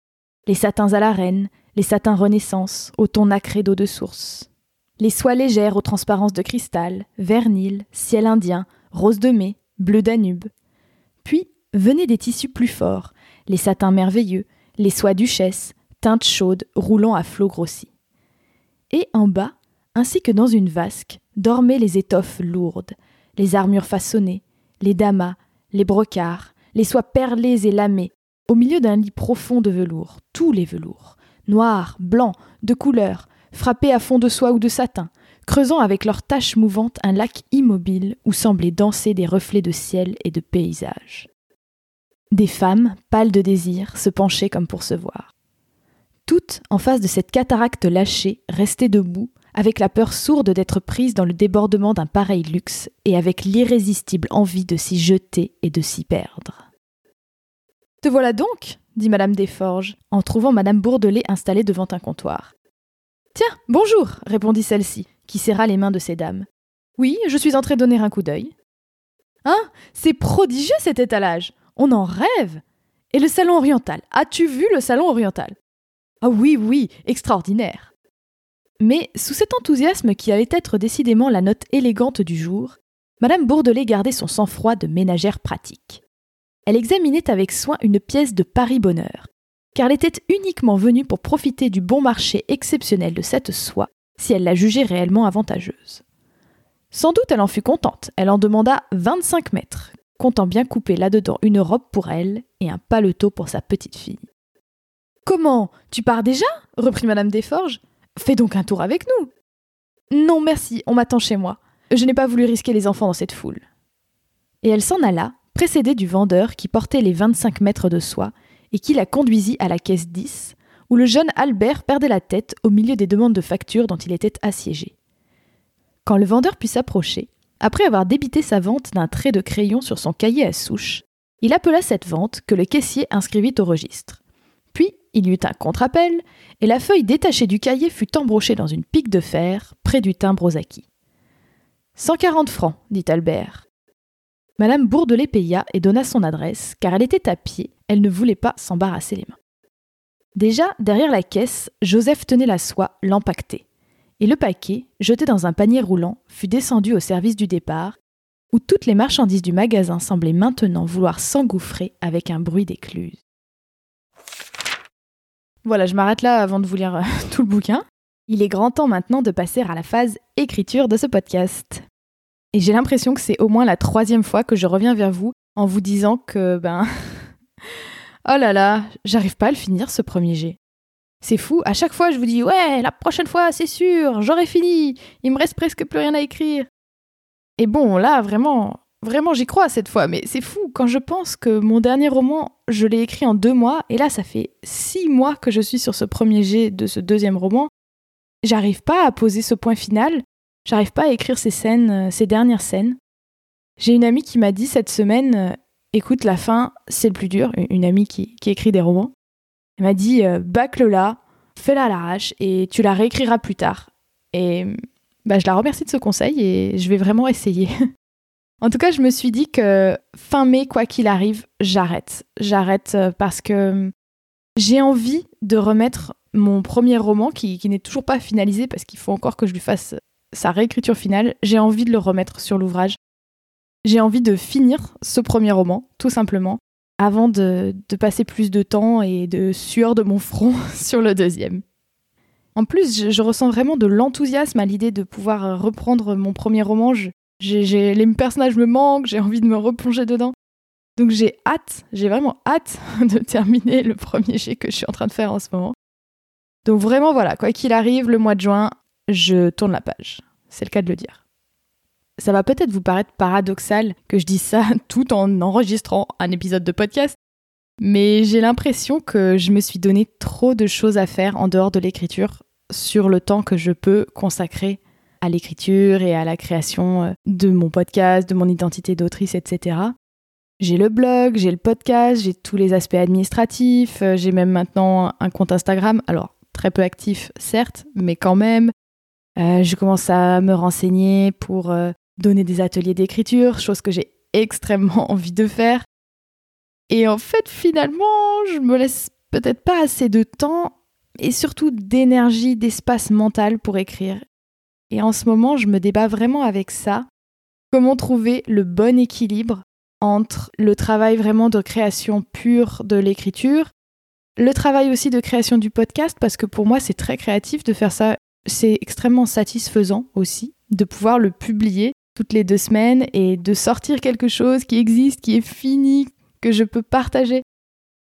Les 0.47 0.53
satins 0.53 0.93
à 0.93 0.99
la 0.99 1.13
reine, 1.13 1.49
les 1.75 1.83
satins 1.83 2.15
renaissance, 2.15 2.91
au 2.97 3.07
ton 3.07 3.27
nacré 3.27 3.63
d'eau 3.63 3.75
de 3.75 3.85
source. 3.85 4.51
Les 4.99 5.09
soies 5.09 5.35
légères 5.35 5.77
aux 5.77 5.81
transparences 5.81 6.33
de 6.33 6.41
cristal, 6.41 7.05
vernil, 7.17 7.85
ciel 7.91 8.27
indien, 8.27 8.65
rose 8.91 9.19
de 9.19 9.29
mai, 9.29 9.55
bleu 9.79 10.01
Danube. 10.01 10.45
Puis 11.23 11.49
venaient 11.73 12.07
des 12.07 12.17
tissus 12.17 12.49
plus 12.49 12.67
forts, 12.67 13.13
les 13.47 13.57
satins 13.57 13.91
merveilleux, 13.91 14.45
les 14.77 14.89
soies 14.89 15.13
duchesse, 15.13 15.73
teintes 16.01 16.25
chaudes 16.25 16.65
roulant 16.75 17.15
à 17.15 17.23
flots 17.23 17.47
grossis. 17.47 17.91
Et 18.91 19.07
en 19.13 19.27
bas, 19.27 19.53
ainsi 19.95 20.21
que 20.21 20.31
dans 20.31 20.47
une 20.47 20.69
vasque, 20.69 21.19
dormaient 21.35 21.79
les 21.79 21.97
étoffes 21.97 22.39
lourdes, 22.39 22.93
les 23.37 23.55
armures 23.55 23.85
façonnées, 23.85 24.43
les 24.81 24.93
damas, 24.93 25.35
les 25.71 25.85
brocarts, 25.85 26.53
les 26.73 26.83
soies 26.83 27.03
perlées 27.03 27.67
et 27.67 27.71
lamées, 27.71 28.11
au 28.49 28.55
milieu 28.55 28.79
d'un 28.79 28.97
lit 28.97 29.11
profond 29.11 29.61
de 29.61 29.69
velours, 29.69 30.19
tous 30.33 30.51
les 30.51 30.65
velours, 30.65 31.17
noirs, 31.47 31.95
blancs, 31.99 32.35
de 32.61 32.73
couleur, 32.73 33.27
frappés 33.51 33.93
à 33.93 33.99
fond 33.99 34.19
de 34.19 34.29
soie 34.29 34.51
ou 34.51 34.59
de 34.59 34.67
satin, 34.67 35.09
creusant 35.45 35.79
avec 35.79 36.05
leurs 36.05 36.23
taches 36.23 36.55
mouvantes 36.55 36.97
un 37.03 37.11
lac 37.11 37.43
immobile 37.51 38.15
où 38.25 38.33
semblaient 38.33 38.71
danser 38.71 39.13
des 39.13 39.25
reflets 39.25 39.61
de 39.61 39.71
ciel 39.71 40.15
et 40.23 40.31
de 40.31 40.39
paysage. 40.39 41.29
Des 42.31 42.47
femmes, 42.47 42.95
pâles 43.09 43.31
de 43.31 43.41
désir, 43.41 43.95
se 43.97 44.09
penchaient 44.09 44.49
comme 44.49 44.67
pour 44.67 44.83
se 44.83 44.95
voir. 44.95 45.35
Toutes, 46.25 46.61
en 46.69 46.77
face 46.77 47.01
de 47.01 47.07
cette 47.07 47.31
cataracte 47.31 47.85
lâchée, 47.85 48.43
restaient 48.49 48.89
debout, 48.89 49.29
avec 49.53 49.79
la 49.79 49.89
peur 49.89 50.13
sourde 50.13 50.49
d'être 50.49 50.79
prises 50.79 51.13
dans 51.13 51.25
le 51.25 51.33
débordement 51.33 51.93
d'un 51.93 52.05
pareil 52.05 52.43
luxe, 52.43 52.89
et 53.05 53.17
avec 53.17 53.43
l'irrésistible 53.43 54.27
envie 54.31 54.65
de 54.65 54.75
s'y 54.75 54.99
jeter 54.99 55.53
et 55.61 55.69
de 55.69 55.81
s'y 55.81 56.03
perdre. 56.03 56.71
Te 58.01 58.09
voilà 58.09 58.33
donc 58.33 58.79
dit 58.95 59.09
Madame 59.09 59.35
Desforges, 59.35 59.97
en 60.11 60.21
trouvant 60.21 60.51
Madame 60.51 60.81
Bourdelais 60.81 61.23
installée 61.27 61.63
devant 61.63 61.87
un 61.91 61.99
comptoir. 61.99 62.53
Tiens, 63.33 63.57
bonjour 63.67 64.07
répondit 64.27 64.63
celle-ci, 64.63 65.07
qui 65.25 65.39
serra 65.39 65.65
les 65.65 65.77
mains 65.77 65.91
de 65.91 65.99
ces 65.99 66.15
dames. 66.15 66.45
Oui, 66.97 67.17
je 67.27 67.37
suis 67.37 67.55
entrée 67.55 67.75
donner 67.75 67.97
un 67.97 68.09
coup 68.09 68.21
d'œil. 68.21 68.55
Hein 69.45 69.69
C'est 69.93 70.13
prodigieux 70.13 70.75
cet 70.79 70.99
étalage 70.99 71.53
On 71.75 71.91
en 71.91 72.05
rêve 72.05 72.61
Et 73.13 73.19
le 73.19 73.27
salon 73.27 73.57
oriental 73.57 74.01
As-tu 74.11 74.47
vu 74.47 74.65
le 74.73 74.79
salon 74.79 75.09
oriental? 75.09 75.55
Ah 76.21 76.29
oui, 76.29 76.55
oui, 76.55 76.89
extraordinaire 77.05 77.92
Mais 78.79 79.09
sous 79.15 79.33
cet 79.33 79.53
enthousiasme 79.53 80.15
qui 80.15 80.31
allait 80.31 80.49
être 80.51 80.77
décidément 80.77 81.29
la 81.29 81.41
note 81.41 81.63
élégante 81.71 82.21
du 82.21 82.35
jour, 82.35 82.77
Madame 83.21 83.45
Bourdelais 83.45 83.85
gardait 83.85 84.11
son 84.11 84.27
sang-froid 84.27 84.75
de 84.75 84.87
ménagère 84.87 85.39
pratique. 85.39 86.03
Elle 86.65 86.75
examinait 86.75 87.29
avec 87.29 87.51
soin 87.51 87.77
une 87.81 87.99
pièce 87.99 88.33
de 88.33 88.43
Paris 88.43 88.79
Bonheur, 88.79 89.27
car 89.75 89.87
elle 89.87 89.93
était 89.93 90.23
uniquement 90.29 90.75
venue 90.75 91.05
pour 91.05 91.19
profiter 91.19 91.69
du 91.69 91.81
bon 91.81 92.01
marché 92.01 92.45
exceptionnel 92.47 93.13
de 93.13 93.21
cette 93.21 93.51
soie 93.51 93.89
si 94.19 94.33
elle 94.33 94.43
la 94.43 94.55
jugeait 94.55 94.83
réellement 94.83 95.25
avantageuse. 95.25 96.03
Sans 96.91 97.11
doute 97.11 97.25
elle 97.29 97.41
en 97.41 97.47
fut 97.47 97.61
contente, 97.61 98.11
elle 98.15 98.29
en 98.29 98.37
demanda 98.37 98.83
25 98.91 99.53
mètres, 99.53 99.91
comptant 100.19 100.45
bien 100.45 100.63
couper 100.63 100.95
là-dedans 100.95 101.39
une 101.41 101.59
robe 101.59 101.89
pour 101.91 102.11
elle 102.11 102.43
et 102.59 102.69
un 102.69 102.77
paletot 102.77 103.31
pour 103.31 103.49
sa 103.49 103.61
petite 103.61 103.95
fille. 103.95 104.19
Comment 105.25 105.71
Tu 105.89 106.03
pars 106.03 106.23
déjà? 106.23 106.45
reprit 106.77 107.07
Madame 107.07 107.31
Desforges. 107.31 107.81
Fais 108.17 108.35
donc 108.35 108.55
un 108.55 108.63
tour 108.63 108.81
avec 108.81 109.05
nous. 109.07 109.29
Non, 110.25 110.41
merci, 110.41 110.83
on 110.85 110.93
m'attend 110.93 111.19
chez 111.19 111.37
moi. 111.37 111.59
Je 111.91 112.05
n'ai 112.05 112.13
pas 112.13 112.27
voulu 112.27 112.45
risquer 112.45 112.73
les 112.73 112.87
enfants 112.87 113.07
dans 113.07 113.13
cette 113.13 113.31
foule. 113.31 113.59
Et 114.61 114.69
elle 114.69 114.81
s'en 114.81 115.01
alla, 115.01 115.33
précédée 115.53 115.95
du 115.95 116.07
vendeur 116.07 116.55
qui 116.55 116.67
portait 116.67 117.01
les 117.01 117.13
25 117.13 117.61
mètres 117.61 117.89
de 117.89 117.99
soie 117.99 118.31
et 118.71 118.79
qui 118.79 118.93
la 118.93 119.05
conduisit 119.05 119.57
à 119.59 119.67
la 119.67 119.77
caisse 119.77 120.07
10, 120.07 120.55
où 120.89 120.95
le 120.95 121.05
jeune 121.05 121.29
Albert 121.35 121.83
perdait 121.83 122.07
la 122.07 122.21
tête 122.21 122.55
au 122.63 122.69
milieu 122.69 122.95
des 122.95 123.07
demandes 123.07 123.33
de 123.33 123.41
factures 123.41 123.87
dont 123.87 123.97
il 123.97 124.11
était 124.11 124.33
assiégé. 124.41 124.97
Quand 126.05 126.17
le 126.17 126.25
vendeur 126.25 126.57
put 126.57 126.67
s'approcher, 126.67 127.29
après 127.59 127.85
avoir 127.85 128.05
débité 128.05 128.41
sa 128.41 128.59
vente 128.59 128.91
d'un 128.93 129.07
trait 129.07 129.31
de 129.31 129.41
crayon 129.41 129.81
sur 129.81 129.99
son 129.99 130.11
cahier 130.11 130.45
à 130.45 130.53
souche, 130.53 131.03
il 131.41 131.53
appela 131.53 131.81
cette 131.81 132.07
vente 132.07 132.41
que 132.47 132.55
le 132.55 132.65
caissier 132.65 133.05
inscrivit 133.11 133.53
au 133.59 133.65
registre. 133.65 134.22
Il 135.13 135.27
y 135.27 135.31
eut 135.31 135.39
un 135.43 135.53
contre-appel, 135.53 136.21
et 136.59 136.67
la 136.67 136.79
feuille 136.79 137.03
détachée 137.03 137.47
du 137.47 137.59
cahier 137.59 137.89
fut 137.89 138.17
embrochée 138.17 138.55
dans 138.55 138.67
une 138.67 138.83
pique 138.83 139.09
de 139.09 139.19
fer 139.19 139.75
près 139.83 140.01
du 140.01 140.15
timbre 140.15 140.43
aux 140.43 140.57
acquis. 140.57 140.89
Cent 141.95 142.15
quarante 142.15 142.49
francs, 142.49 142.75
dit 142.89 143.05
Albert. 143.07 143.67
Madame 144.57 144.87
Bourdelet 144.87 145.27
paya 145.27 145.65
et 145.73 145.79
donna 145.79 146.03
son 146.03 146.23
adresse, 146.23 146.75
car 146.79 146.93
elle 146.95 147.03
était 147.03 147.29
à 147.29 147.35
pied, 147.35 147.71
elle 147.87 148.01
ne 148.01 148.09
voulait 148.09 148.35
pas 148.35 148.53
s'embarrasser 148.57 149.15
les 149.15 149.25
mains. 149.27 149.37
Déjà, 150.35 150.75
derrière 150.79 151.11
la 151.11 151.21
caisse, 151.21 151.69
Joseph 151.83 152.25
tenait 152.25 152.47
la 152.47 152.57
soie, 152.57 152.97
l'empaquetait. 153.03 153.67
Et 154.19 154.25
le 154.25 154.35
paquet, 154.35 154.85
jeté 154.99 155.25
dans 155.25 155.45
un 155.45 155.53
panier 155.53 155.81
roulant, 155.81 156.17
fut 156.27 156.47
descendu 156.47 156.93
au 156.93 156.99
service 156.99 157.35
du 157.35 157.45
départ, 157.45 157.97
où 158.51 158.59
toutes 158.59 158.85
les 158.85 158.95
marchandises 158.95 159.41
du 159.41 159.53
magasin 159.53 159.99
semblaient 159.99 160.33
maintenant 160.33 160.85
vouloir 160.85 161.19
s'engouffrer 161.19 161.93
avec 162.01 162.29
un 162.31 162.39
bruit 162.39 162.65
d'écluse. 162.65 163.25
Voilà, 165.65 165.85
je 165.85 165.95
m'arrête 165.95 166.21
là 166.21 166.41
avant 166.41 166.59
de 166.59 166.67
vous 166.67 166.75
lire 166.75 166.95
euh, 166.95 167.01
tout 167.31 167.41
le 167.41 167.47
bouquin. 167.47 167.83
Il 168.27 168.41
est 168.41 168.49
grand 168.49 168.71
temps 168.71 168.87
maintenant 168.87 169.21
de 169.21 169.31
passer 169.31 169.61
à 169.61 169.73
la 169.73 169.83
phase 169.83 170.17
écriture 170.37 170.87
de 170.87 170.97
ce 170.97 171.07
podcast. 171.07 171.83
Et 172.53 172.59
j'ai 172.59 172.73
l'impression 172.73 173.13
que 173.13 173.21
c'est 173.21 173.41
au 173.41 173.47
moins 173.47 173.65
la 173.65 173.77
troisième 173.77 174.23
fois 174.23 174.43
que 174.43 174.55
je 174.55 174.67
reviens 174.67 174.93
vers 174.93 175.11
vous 175.11 175.33
en 175.55 175.65
vous 175.65 175.81
disant 175.81 176.17
que, 176.17 176.57
ben, 176.57 176.85
Oh 178.29 178.37
là 178.37 178.53
là, 178.53 178.83
j'arrive 179.03 179.35
pas 179.35 179.47
à 179.47 179.51
le 179.51 179.57
finir 179.57 179.89
ce 179.89 180.01
premier 180.01 180.35
jet. 180.35 180.57
C'est 181.21 181.37
fou, 181.37 181.61
à 181.65 181.73
chaque 181.73 181.93
fois 181.93 182.11
je 182.11 182.17
vous 182.17 182.25
dis 182.25 182.43
ouais, 182.43 182.81
la 182.81 182.91
prochaine 182.91 183.27
fois 183.27 183.53
c'est 183.53 183.67
sûr, 183.67 184.21
j'aurai 184.21 184.45
fini, 184.45 184.95
il 185.23 185.31
me 185.31 185.37
reste 185.37 185.55
presque 185.55 185.85
plus 185.85 185.99
rien 185.99 186.13
à 186.13 186.19
écrire. 186.19 186.65
Et 187.57 187.67
bon, 187.67 187.97
là 187.97 188.21
vraiment, 188.21 188.81
vraiment 189.03 189.33
j'y 189.33 189.45
crois 189.45 189.69
cette 189.69 189.87
fois, 189.87 190.07
mais 190.07 190.21
c'est 190.25 190.41
fou 190.41 190.71
quand 190.73 190.87
je 190.87 190.97
pense 190.97 191.35
que 191.35 191.59
mon 191.59 191.79
dernier 191.79 192.09
roman, 192.09 192.57
je 192.67 192.87
l'ai 192.87 193.01
écrit 193.01 193.25
en 193.25 193.33
deux 193.33 193.53
mois, 193.53 193.83
et 193.89 193.97
là 193.97 194.09
ça 194.09 194.23
fait 194.23 194.51
six 194.63 195.07
mois 195.07 195.35
que 195.35 195.51
je 195.51 195.61
suis 195.61 195.79
sur 195.79 195.95
ce 195.95 196.05
premier 196.05 196.43
jet 196.43 196.71
de 196.71 196.87
ce 196.87 196.99
deuxième 196.99 197.37
roman. 197.37 197.67
J'arrive 198.43 198.81
pas 198.81 199.05
à 199.05 199.11
poser 199.11 199.41
ce 199.41 199.55
point 199.55 199.75
final, 199.75 200.23
j'arrive 200.65 200.91
pas 200.91 201.07
à 201.07 201.11
écrire 201.11 201.37
ces 201.37 201.51
scènes, 201.51 201.89
euh, 201.89 202.11
ces 202.11 202.27
dernières 202.27 202.61
scènes. 202.61 202.97
J'ai 203.77 203.93
une 203.93 204.03
amie 204.03 204.23
qui 204.23 204.37
m'a 204.37 204.51
dit 204.51 204.67
cette 204.67 204.89
semaine, 204.89 205.35
euh, 205.35 205.53
écoute, 205.93 206.23
la 206.23 206.37
fin, 206.37 206.73
c'est 206.87 207.07
le 207.07 207.13
plus 207.13 207.29
dur. 207.29 207.51
Une 207.69 207.85
amie 207.85 208.05
qui, 208.05 208.35
écrit 208.45 208.71
des 208.71 208.81
romans. 208.81 209.13
Elle 209.77 209.85
m'a 209.85 209.93
dit, 209.93 210.23
euh, 210.25 210.39
bâcle-la, 210.39 211.17
fais-la 211.57 211.85
à 211.85 211.89
l'arrache 211.89 212.33
et 212.39 212.67
tu 212.69 212.81
la 212.81 212.93
réécriras 212.93 213.39
plus 213.39 213.55
tard. 213.55 213.89
Et 214.33 214.65
bah, 215.25 215.39
je 215.39 215.45
la 215.47 215.55
remercie 215.55 215.85
de 215.85 215.89
ce 215.89 215.97
conseil 215.97 216.39
et 216.41 216.77
je 216.77 216.89
vais 216.89 216.97
vraiment 216.97 217.27
essayer. 217.27 217.69
en 218.61 218.69
tout 218.69 218.77
cas, 218.77 218.91
je 218.91 219.01
me 219.01 219.09
suis 219.09 219.31
dit 219.31 219.49
que 219.49 219.97
fin 220.15 220.45
mai, 220.45 220.67
quoi 220.67 220.85
qu'il 220.85 221.07
arrive, 221.07 221.45
j'arrête. 221.59 222.25
J'arrête 222.39 222.93
euh, 222.95 223.11
parce 223.11 223.41
que 223.41 223.91
J'ai 224.57 224.81
envie 224.81 225.27
de 225.41 225.57
remettre 225.57 226.13
mon 226.33 226.61
premier 226.61 226.97
roman, 226.97 227.29
qui, 227.29 227.59
n'est 227.67 227.79
toujours 227.79 228.03
pas 228.03 228.19
finalisé 228.19 228.67
parce 228.67 228.85
qu'il 228.85 228.99
faut 228.99 229.11
encore 229.11 229.35
que 229.35 229.45
je 229.45 229.53
lui 229.53 229.59
fasse 229.59 229.95
sa 230.33 230.51
réécriture 230.51 230.97
finale. 230.97 231.35
J'ai 231.43 231.59
envie 231.59 231.85
de 231.85 231.91
le 231.91 231.97
remettre 231.97 232.39
sur 232.39 232.57
l'ouvrage. 232.57 232.95
J'ai 233.85 233.99
envie 233.99 234.21
de 234.21 234.35
finir 234.35 234.97
ce 235.01 235.21
premier 235.21 235.51
roman, 235.51 235.89
tout 235.97 236.09
simplement, 236.09 236.57
avant 236.97 237.29
de, 237.29 237.75
de 237.89 237.95
passer 237.95 238.23
plus 238.23 238.49
de 238.49 238.63
temps 238.63 239.01
et 239.01 239.27
de 239.27 239.51
sueur 239.51 239.93
de 239.93 240.03
mon 240.03 240.19
front 240.19 240.53
sur 240.73 241.01
le 241.01 241.13
deuxième. 241.15 241.61
En 242.55 242.65
plus, 242.65 243.09
je, 243.09 243.21
ressens 243.21 243.49
vraiment 243.49 243.77
de 243.77 243.87
l'enthousiasme 243.87 244.59
à 244.59 244.65
l'idée 244.65 244.91
de 244.91 245.03
pouvoir 245.03 245.45
euh, 245.45 245.55
reprendre 245.55 246.15
mon 246.15 246.33
premier 246.33 246.61
roman. 246.61 246.93
Les 247.41 248.07
personnages 248.17 248.55
me 248.55 248.65
manquent, 248.65 249.07
j'ai 249.07 249.19
envie 249.19 249.41
de 249.41 249.47
me 249.47 249.57
replonger 249.57 250.05
dedans. 250.05 250.33
Donc 250.97 251.09
j'ai 251.09 251.37
hâte, 251.45 251.85
j'ai 251.91 252.07
vraiment 252.07 252.41
hâte 252.45 252.79
de 253.01 253.19
terminer 253.19 253.83
le 253.83 253.95
premier 253.95 254.37
jet 254.37 254.55
que 254.55 254.69
je 254.69 254.75
suis 254.75 254.85
en 254.87 254.91
train 254.91 255.07
de 255.07 255.11
faire 255.11 255.33
en 255.33 255.39
ce 255.39 255.49
moment. 255.51 255.73
Donc 256.65 256.79
vraiment 256.79 257.13
voilà, 257.13 257.35
quoi 257.35 257.51
qu'il 257.51 257.73
arrive, 257.73 258.09
le 258.09 258.17
mois 258.17 258.35
de 258.35 258.41
juin, 258.41 258.69
je 259.09 259.49
tourne 259.49 259.71
la 259.71 259.81
page. 259.81 260.21
C'est 260.49 260.65
le 260.65 260.69
cas 260.69 260.81
de 260.81 260.89
le 260.89 260.95
dire. 260.95 261.25
Ça 262.21 262.31
va 262.31 262.43
peut-être 262.43 262.71
vous 262.71 262.81
paraître 262.81 263.11
paradoxal 263.13 263.95
que 264.07 264.19
je 264.19 264.25
dise 264.25 264.41
ça 264.41 264.65
tout 264.87 265.13
en 265.13 265.41
enregistrant 265.41 266.07
un 266.19 266.31
épisode 266.31 266.63
de 266.63 266.71
podcast, 266.71 267.15
mais 267.81 268.23
j'ai 268.23 268.39
l'impression 268.39 268.99
que 268.99 269.37
je 269.37 269.51
me 269.51 269.59
suis 269.59 269.79
donné 269.79 270.07
trop 270.19 270.53
de 270.53 270.67
choses 270.67 270.97
à 270.97 271.07
faire 271.07 271.37
en 271.37 271.47
dehors 271.47 271.71
de 271.71 271.79
l'écriture 271.79 272.43
sur 272.71 273.09
le 273.09 273.19
temps 273.19 273.41
que 273.41 273.57
je 273.57 273.71
peux 273.71 274.05
consacrer 274.13 274.79
à 275.23 275.29
l'écriture 275.29 276.01
et 276.01 276.13
à 276.13 276.25
la 276.25 276.35
création 276.35 277.03
euh, 277.03 277.13
de 277.25 277.49
mon 277.49 277.69
podcast, 277.69 278.27
de 278.27 278.35
mon 278.35 278.47
identité 278.49 278.93
d'autrice, 278.93 279.35
etc. 279.35 279.77
J'ai 280.59 280.75
le 280.75 280.89
blog, 280.89 281.37
j'ai 281.37 281.49
le 281.49 281.57
podcast, 281.57 282.21
j'ai 282.21 282.33
tous 282.33 282.57
les 282.57 282.73
aspects 282.73 282.95
administratifs, 282.95 284.01
euh, 284.01 284.17
j'ai 284.17 284.33
même 284.33 284.49
maintenant 284.49 285.13
un 285.21 285.29
compte 285.29 285.53
Instagram, 285.53 286.01
alors 286.07 286.35
très 286.51 286.71
peu 286.71 286.81
actif 286.81 287.31
certes, 287.39 287.85
mais 287.95 288.17
quand 288.17 288.35
même. 288.35 288.69
Euh, 289.39 289.63
je 289.63 289.75
commence 289.77 290.09
à 290.09 290.41
me 290.41 290.53
renseigner 290.53 291.31
pour 291.31 291.73
donner 292.17 292.43
des 292.43 292.61
ateliers 292.61 292.93
d'écriture, 292.93 293.59
chose 293.59 293.81
que 293.81 293.91
j'ai 293.91 294.11
extrêmement 294.33 295.09
envie 295.11 295.31
de 295.31 295.47
faire. 295.47 295.85
Et 296.89 297.07
en 297.07 297.17
fait, 297.17 297.47
finalement, 297.47 298.03
je 298.53 298.59
me 298.59 298.77
laisse 298.77 299.09
peut-être 299.31 299.63
pas 299.63 299.81
assez 299.81 300.09
de 300.09 300.23
temps 300.23 300.73
et 301.17 301.31
surtout 301.31 301.71
d'énergie, 301.71 302.57
d'espace 302.57 303.09
mental 303.09 303.57
pour 303.57 303.77
écrire. 303.77 304.19
Et 304.93 305.01
en 305.01 305.11
ce 305.11 305.25
moment, 305.25 305.57
je 305.57 305.65
me 305.65 305.79
débat 305.79 306.07
vraiment 306.07 306.43
avec 306.43 306.69
ça. 306.69 307.07
Comment 307.71 307.95
trouver 307.95 308.43
le 308.45 308.63
bon 308.63 308.99
équilibre 308.99 309.63
entre 310.01 310.51
le 310.59 310.75
travail 310.75 311.17
vraiment 311.17 311.49
de 311.49 311.61
création 311.63 312.21
pure 312.21 312.83
de 312.85 312.97
l'écriture, 312.97 313.71
le 314.37 314.53
travail 314.53 314.91
aussi 314.91 315.09
de 315.09 315.19
création 315.19 315.57
du 315.57 315.71
podcast, 315.71 316.15
parce 316.21 316.37
que 316.37 316.45
pour 316.45 316.67
moi, 316.67 316.79
c'est 316.79 316.93
très 316.93 317.17
créatif 317.17 317.63
de 317.63 317.73
faire 317.73 317.91
ça. 317.91 318.17
C'est 318.45 318.77
extrêmement 318.81 319.25
satisfaisant 319.25 320.05
aussi 320.13 320.53
de 320.69 320.85
pouvoir 320.85 321.17
le 321.17 321.31
publier 321.31 321.93
toutes 322.15 322.31
les 322.31 322.43
deux 322.43 322.59
semaines 322.59 323.07
et 323.13 323.35
de 323.35 323.55
sortir 323.55 323.99
quelque 323.99 324.27
chose 324.27 324.63
qui 324.63 324.77
existe, 324.77 325.21
qui 325.21 325.37
est 325.37 325.41
fini, 325.41 326.07
que 326.39 326.51
je 326.51 326.63
peux 326.63 326.83
partager. 326.83 327.41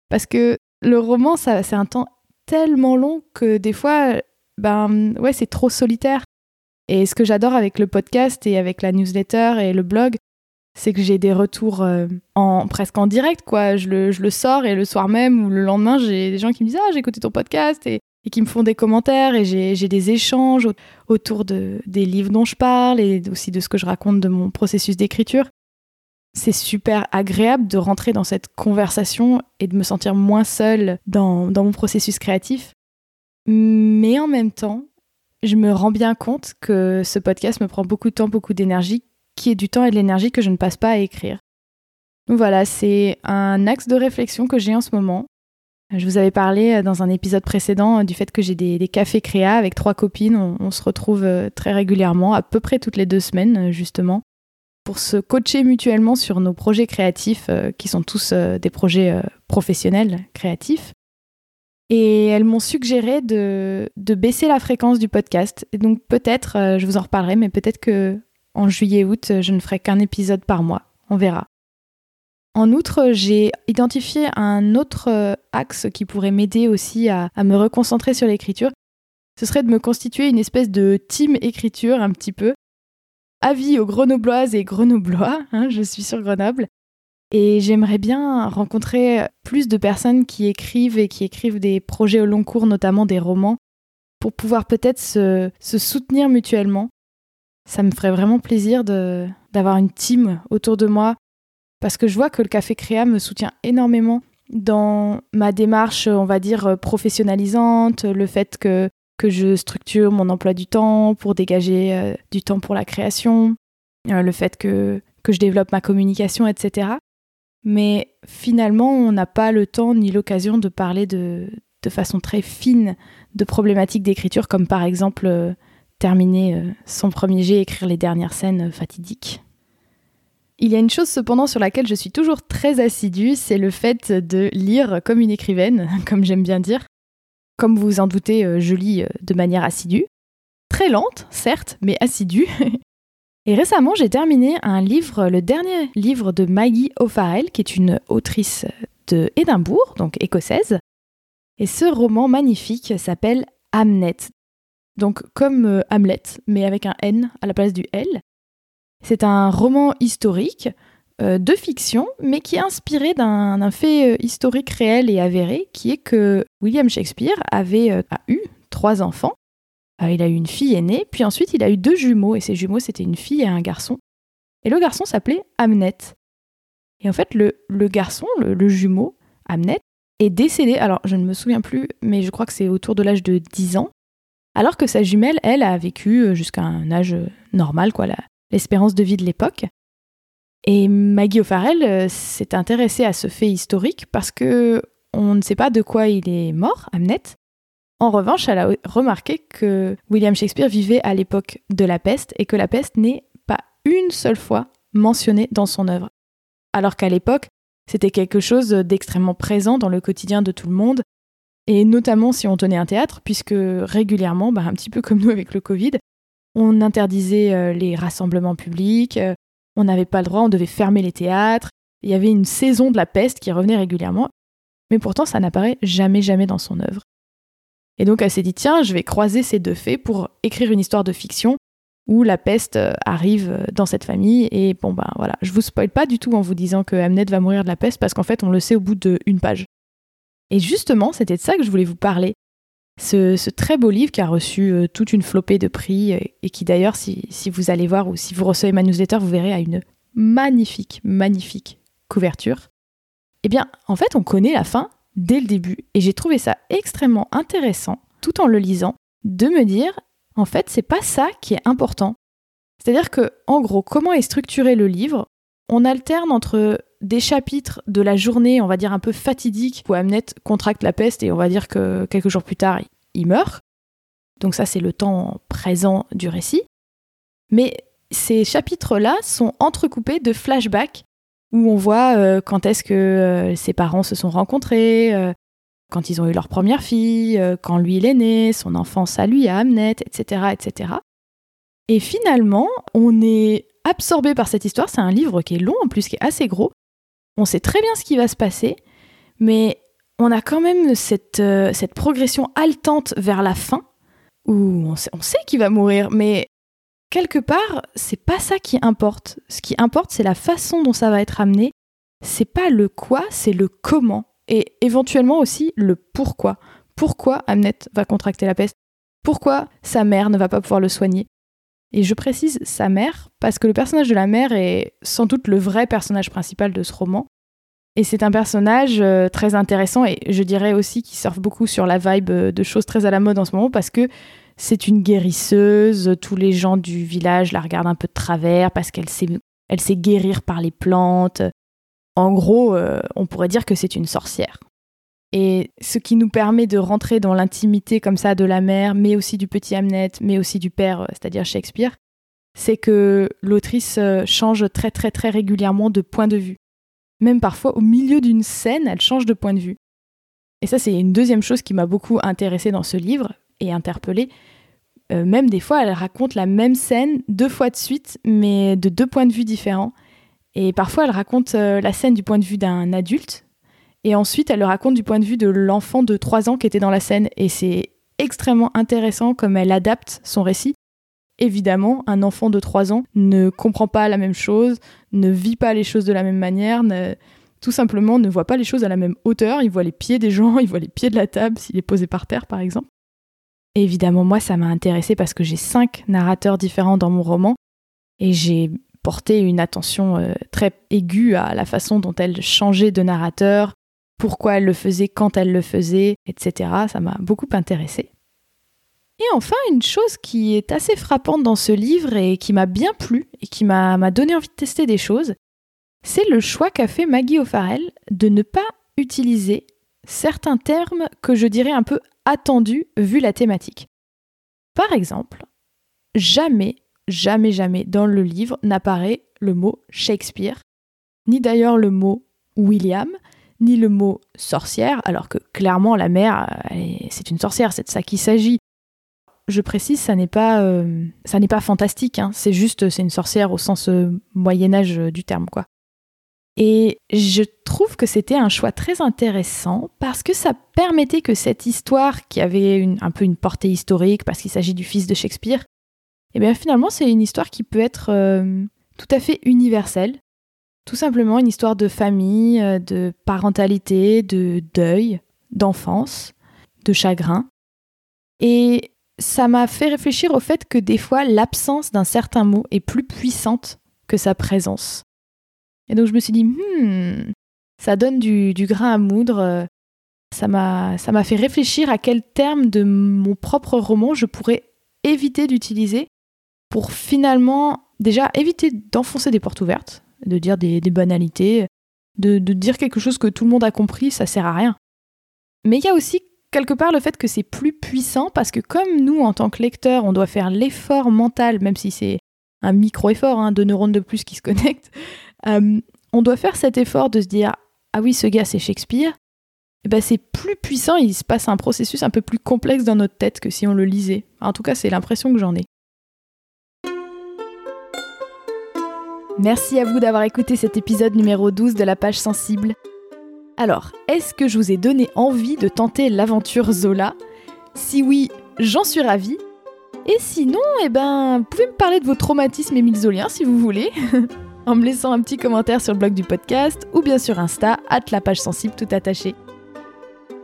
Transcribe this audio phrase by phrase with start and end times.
[0.08, 2.06] Parce que le roman, ça, c'est un temps
[2.46, 4.14] tellement long que des fois,
[4.58, 6.24] ben ouais, c'est trop solitaire.
[6.88, 10.16] Et ce que j'adore avec le podcast et avec la newsletter et le blog,
[10.76, 13.76] c'est que j'ai des retours euh, en presque en direct, quoi.
[13.76, 16.52] Je le, je le, sors et le soir même ou le lendemain, j'ai des gens
[16.52, 18.00] qui me disent Ah, j'ai écouté ton podcast et,
[18.32, 20.68] qui me font des commentaires et j'ai des échanges
[21.08, 24.28] autour de, des livres dont je parle et aussi de ce que je raconte de
[24.28, 25.44] mon processus d'écriture
[26.34, 31.50] c'est super agréable de rentrer dans cette conversation et de me sentir moins seule dans,
[31.50, 32.74] mon processus créatif.
[33.46, 34.82] Mais en même temps,
[35.46, 39.04] je me rends bien compte que ce podcast me prend beaucoup de temps, beaucoup d'énergie,
[39.36, 41.38] qui est du temps et de l'énergie que je ne passe pas à écrire.
[42.28, 45.26] Donc voilà, c'est un axe de réflexion que j'ai en ce moment.
[45.94, 49.56] Je vous avais parlé dans un épisode précédent du fait que j'ai des, cafés créa
[49.56, 50.36] avec trois copines.
[50.36, 54.22] on, se retrouve très régulièrement, à peu près toutes les deux semaines, justement,
[54.84, 59.10] pour se coacher mutuellement sur nos projets créatifs, euh, qui sont tous euh, des projets
[59.10, 60.92] euh, professionnels créatifs.
[61.90, 65.66] Et elles m'ont suggéré de, baisser la fréquence du podcast.
[65.72, 68.18] Et donc peut-être, je vous en reparlerai, mais peut-être que
[68.54, 70.82] en juillet-août, je ne ferai qu'un épisode par mois.
[71.10, 71.46] On verra.
[72.54, 78.14] En outre, j'ai identifié un autre axe qui pourrait m'aider aussi à, à me reconcentrer
[78.14, 78.70] sur l'écriture.
[79.38, 82.54] Ce serait de me constituer une espèce de team écriture un petit peu
[83.44, 86.66] avis aux grenobloises et grenoblois, hein, je suis sur Grenoble.
[87.30, 92.26] Et j'aimerais bien rencontrer plus de personnes qui écrivent et qui écrivent des projets au
[92.26, 93.56] long cours, notamment des romans,
[94.20, 96.90] pour pouvoir peut-être se, soutenir mutuellement.
[97.68, 101.16] Ça me ferait vraiment plaisir d'avoir une team autour de moi,
[101.80, 106.26] parce que je vois que le Café Créa me soutient énormément dans ma démarche, on
[106.26, 111.94] va dire, professionnalisante, le fait que que je structure mon emploi du temps pour dégager
[111.94, 113.54] euh, du temps pour la création,
[114.10, 116.88] euh, le fait que, que je développe ma communication, etc.
[117.64, 121.50] Mais finalement, on n'a pas le temps ni l'occasion de parler de,
[121.88, 122.96] façon très fine
[123.34, 125.52] de problématiques d'écriture, comme par exemple euh,
[125.98, 129.42] terminer son premier jet, écrire les dernières scènes fatidiques.
[130.58, 133.70] Il y a une chose cependant sur laquelle je suis toujours très assidue, c'est le
[133.70, 136.86] fait de lire comme une écrivaine, comme j'aime bien dire.
[137.56, 140.06] Comme vous vous en doutez, euh, je lis euh, de manière assidue.
[140.68, 142.46] Très lente, certes, mais assidue.
[143.46, 148.00] Et récemment, j'ai terminé un livre, le dernier livre de Maggie O'Farrell, qui est une
[148.08, 148.64] autrice
[149.08, 150.78] de Édimbourg, donc écossaise.
[151.58, 154.16] Et ce roman magnifique s'appelle Hamnet.
[154.96, 158.06] Donc comme euh, Hamlet, mais avec un N à la place du L.
[159.04, 160.70] C'est un roman historique
[161.20, 165.90] euh, de fiction, mais qui est inspiré d'un fait euh, historique réel et avéré, qui
[165.90, 169.34] est que William Shakespeare avait a eu trois enfants.
[170.00, 172.54] Il a eu une fille aînée, puis ensuite il a eu deux jumeaux, et ces
[172.54, 173.98] jumeaux c'était une fille et un garçon.
[174.64, 175.96] Et le garçon s'appelait Hamnet.
[177.00, 177.52] Et en fait, le,
[177.88, 179.78] garçon, le, jumeau, Hamnet,
[180.20, 183.02] est décédé, alors je ne me souviens plus, mais je crois que c'est autour de
[183.02, 183.90] l'âge de 10 ans,
[184.54, 187.16] alors que sa jumelle, elle, a vécu jusqu'à un âge
[187.52, 188.06] normal, quoi,
[188.50, 189.66] l'espérance de vie de l'époque.
[190.66, 194.80] Et Maggie O'Farrell euh, s'est intéressée à ce fait historique parce que
[195.12, 197.22] on ne sait pas de quoi il est mort, Hamnet.
[198.00, 202.46] En revanche, elle a remarqué que William Shakespeare vivait à l'époque de la peste et
[202.46, 206.10] que la peste n'est pas une seule fois mentionnée dans son œuvre.
[206.72, 207.48] Alors qu'à l'époque,
[207.90, 211.02] c'était quelque chose d'extrêmement présent dans le quotidien de tout le monde,
[211.66, 215.30] et notamment si on tenait un théâtre, puisque régulièrement, bah, un petit peu comme nous
[215.30, 215.92] avec le Covid,
[216.54, 219.34] on interdisait euh, les rassemblements publics, euh,
[219.76, 221.70] on n'avait pas le droit, on devait fermer les théâtres,
[222.02, 224.28] il y avait une saison de la peste qui revenait régulièrement,
[224.90, 227.02] mais pourtant ça n'apparaît jamais jamais dans son œuvre.
[227.98, 230.80] Et donc elle s'est dit tiens, je vais croiser ces deux faits pour écrire une
[230.80, 231.56] histoire de fiction
[232.06, 235.88] où la peste euh, arrive dans cette famille et bon ben voilà, je vous spoil
[235.88, 238.22] pas du tout en vous disant que Hamnet va mourir de la peste parce qu'en
[238.22, 239.64] fait on le sait au bout d'une page.
[240.50, 242.34] Et justement, c'était de ça que je voulais vous parler.
[243.00, 246.64] Ce, très beau livre qui a reçu euh, toute une flopée de prix et, qui
[246.64, 249.58] d'ailleurs, si, si, vous allez voir ou si vous recevez ma newsletter, vous verrez, a
[249.58, 249.80] une
[250.14, 252.70] magnifique, magnifique couverture.
[253.42, 256.56] Eh bien, en fait, on connaît la fin dès le début et j'ai trouvé ça
[256.70, 259.98] extrêmement intéressant, tout en le lisant, de me dire,
[260.36, 262.14] en fait, c'est pas ça qui est important.
[262.82, 265.26] C'est-à-dire que, en gros, comment est structuré le livre?
[265.70, 269.94] On alterne entre des chapitres de la journée, on va dire un peu fatidique, où
[269.94, 272.80] Hamnet contracte la peste et on va dire que quelques jours plus tard,
[273.14, 273.60] il meurt.
[274.40, 276.62] Donc ça, c'est le temps présent du récit.
[277.50, 277.76] Mais
[278.10, 281.04] ces chapitres-là sont entrecoupés de flashbacks
[281.54, 285.32] où on voit euh, quand est-ce que euh, ses parents se sont rencontrés, euh,
[285.92, 289.28] quand ils ont eu leur première fille, quand lui il est né, son enfance à
[289.28, 290.94] lui, à Hamnet, etc., etc.
[291.86, 294.88] Et finalement, on est absorbé par cette histoire.
[294.88, 296.72] C'est un livre qui est long en plus, qui est assez gros.
[297.36, 298.74] On sait très bien ce qui va se passer,
[299.38, 299.78] mais
[300.18, 301.40] on a quand même cette,
[301.94, 303.82] progression haletante vers la fin,
[304.46, 306.48] où on sait, on sait qu'il va mourir, mais
[307.14, 309.38] quelque part, c'est pas ça qui importe.
[309.48, 311.70] Ce qui importe, c'est la façon dont ça va être amené.
[312.24, 314.24] C'est pas le quoi, c'est le comment.
[314.48, 316.58] Et éventuellement aussi le pourquoi.
[316.96, 318.74] Pourquoi Hamnet va contracter la peste?
[319.22, 321.26] Pourquoi sa mère ne va pas pouvoir le soigner?
[321.92, 325.46] Et je précise sa mère parce que le personnage de la mère est sans doute
[325.46, 327.28] le vrai personnage principal de ce roman.
[327.94, 331.86] Et c'est un personnage euh, très intéressant et je dirais aussi qu'il surfe beaucoup sur
[331.86, 334.08] la vibe euh, de choses très à la mode en ce moment parce que
[334.56, 338.90] c'est une guérisseuse, tous les gens du village la regardent un peu de travers parce
[338.90, 339.26] qu'elle sait,
[339.96, 341.42] guérir par les plantes.
[342.16, 344.58] En gros, euh, on pourrait dire que c'est une sorcière.
[345.32, 349.16] Et ce qui nous permet de rentrer dans l'intimité comme ça de la mère, mais
[349.16, 351.96] aussi du petit Hamnet, mais aussi du père, euh, c'est-à-dire Shakespeare,
[352.56, 356.56] c'est que l'autrice euh, change très très très régulièrement de point de vue.
[357.20, 359.76] Même parfois, au milieu d'une scène, elle change de point de vue.
[360.62, 364.28] Et ça, c'est une deuxième chose qui m'a beaucoup intéressée dans ce livre, et interpellée.
[365.12, 368.88] Euh, même des fois, elle raconte la même scène deux fois de suite, mais de
[368.88, 369.92] deux points de vue différents.
[370.54, 373.44] Et parfois, elle raconte euh, la scène du point de vue d'un adulte,
[374.04, 376.66] et ensuite, elle le raconte du point de vue de l'enfant de 3 ans qui
[376.66, 377.28] était dans la scène.
[377.36, 380.74] Et c'est extrêmement intéressant comme elle adapte son récit.
[381.38, 384.78] Évidemment, un enfant de 3 ans ne comprend pas la même chose,
[385.12, 386.82] ne vit pas les choses de la même manière,
[387.60, 389.62] tout simplement ne voit pas les choses à la même hauteur.
[389.62, 391.82] Il voit les pieds des gens, il voit les pieds de la table s'il est
[391.82, 392.88] posé par terre, par exemple.
[393.74, 397.56] Évidemment, moi, ça m'a intéressé parce que j'ai cinq narrateurs différents dans mon roman
[398.20, 398.70] et j'ai
[399.02, 403.74] porté une attention euh, très aiguë à la façon dont elle changeait de narrateur,
[404.18, 406.70] pourquoi elle le faisait, quand elle le faisait, etc.
[406.88, 408.10] Ça m'a beaucoup intéressé.
[409.20, 412.92] Et enfin, une chose qui est assez frappante dans ce livre et qui m'a bien
[412.94, 415.34] plu et qui m'a donné envie de tester des choses,
[416.02, 419.66] c'est le choix qu'a fait Maggie O'Farrell de ne pas utiliser
[420.06, 423.88] certains termes que je dirais un peu attendus vu la thématique.
[424.74, 425.44] Par exemple,
[426.14, 426.76] jamais,
[427.08, 430.60] jamais, jamais dans le livre n'apparaît le mot Shakespeare,
[431.26, 433.08] ni d'ailleurs le mot William,
[433.60, 436.62] ni le mot sorcière, alors que clairement la mère,
[437.10, 438.58] c'est une sorcière, c'est de ça qu'il s'agit.
[439.46, 441.06] Je précise, ça n'est pas, euh,
[441.60, 442.30] fantastique, hein.
[442.32, 445.66] c'est juste, c'est une sorcière au sens euh, Moyen Âge du terme, quoi.
[446.56, 451.66] Et je trouve que c'était un choix très intéressant parce que ça permettait que cette
[451.66, 455.64] histoire, qui avait un peu une portée historique parce qu'il s'agit du fils de Shakespeare,
[456.34, 458.64] eh bien finalement c'est une histoire qui peut être euh,
[458.98, 460.18] tout à fait universelle.
[460.84, 466.34] Tout simplement une histoire de famille, euh, de parentalité, de deuil, d'enfance,
[466.84, 467.48] de chagrin.
[468.38, 472.80] Et ça m'a fait réfléchir au fait que des fois l'absence d'un certain mot est
[472.80, 475.02] plus puissante que sa présence.
[475.88, 477.32] Et donc je me suis dit, hmm,
[477.80, 479.66] ça donne du, grain à moudre.
[480.34, 484.64] Ça m'a, fait réfléchir à quel terme de mon propre roman je pourrais
[485.04, 486.08] éviter d'utiliser
[486.70, 491.68] pour finalement déjà éviter d'enfoncer des portes ouvertes, de dire des, banalités,
[492.18, 494.76] de, dire quelque chose que tout le monde a compris, ça sert à rien.
[495.64, 496.20] Mais il y a aussi
[496.50, 499.62] quelque part le fait que c'est plus puissant parce que comme nous, en tant que
[499.62, 502.18] lecteurs, on doit faire l'effort mental, même si c'est
[502.62, 504.90] un micro-effort, hein, deux neurones de plus qui se connectent,
[505.48, 505.80] euh,
[506.12, 507.52] on doit faire cet effort de se dire
[507.92, 509.12] ah oui, ce gars c'est Shakespeare.
[509.84, 512.96] Eh ben c'est plus puissant, il se passe un processus un peu plus complexe dans
[512.96, 514.24] notre tête que si on le lisait.
[514.40, 515.64] En tout cas, c'est l'impression que j'en ai.
[519.38, 522.74] Merci à vous d'avoir écouté cet épisode numéro 12 de la page sensible.
[523.56, 527.14] Alors, est-ce que je vous ai donné envie de tenter l'aventure Zola?
[527.74, 529.38] Si oui, j'en suis ravie.
[530.06, 532.96] Et sinon, eh ben, vous pouvez me parler de vos traumatismes émile
[533.28, 533.90] si vous voulez,
[534.66, 537.78] en me laissant un petit commentaire sur le blog du podcast ou bien sur Insta,
[537.88, 539.34] at la page sensible tout attaché.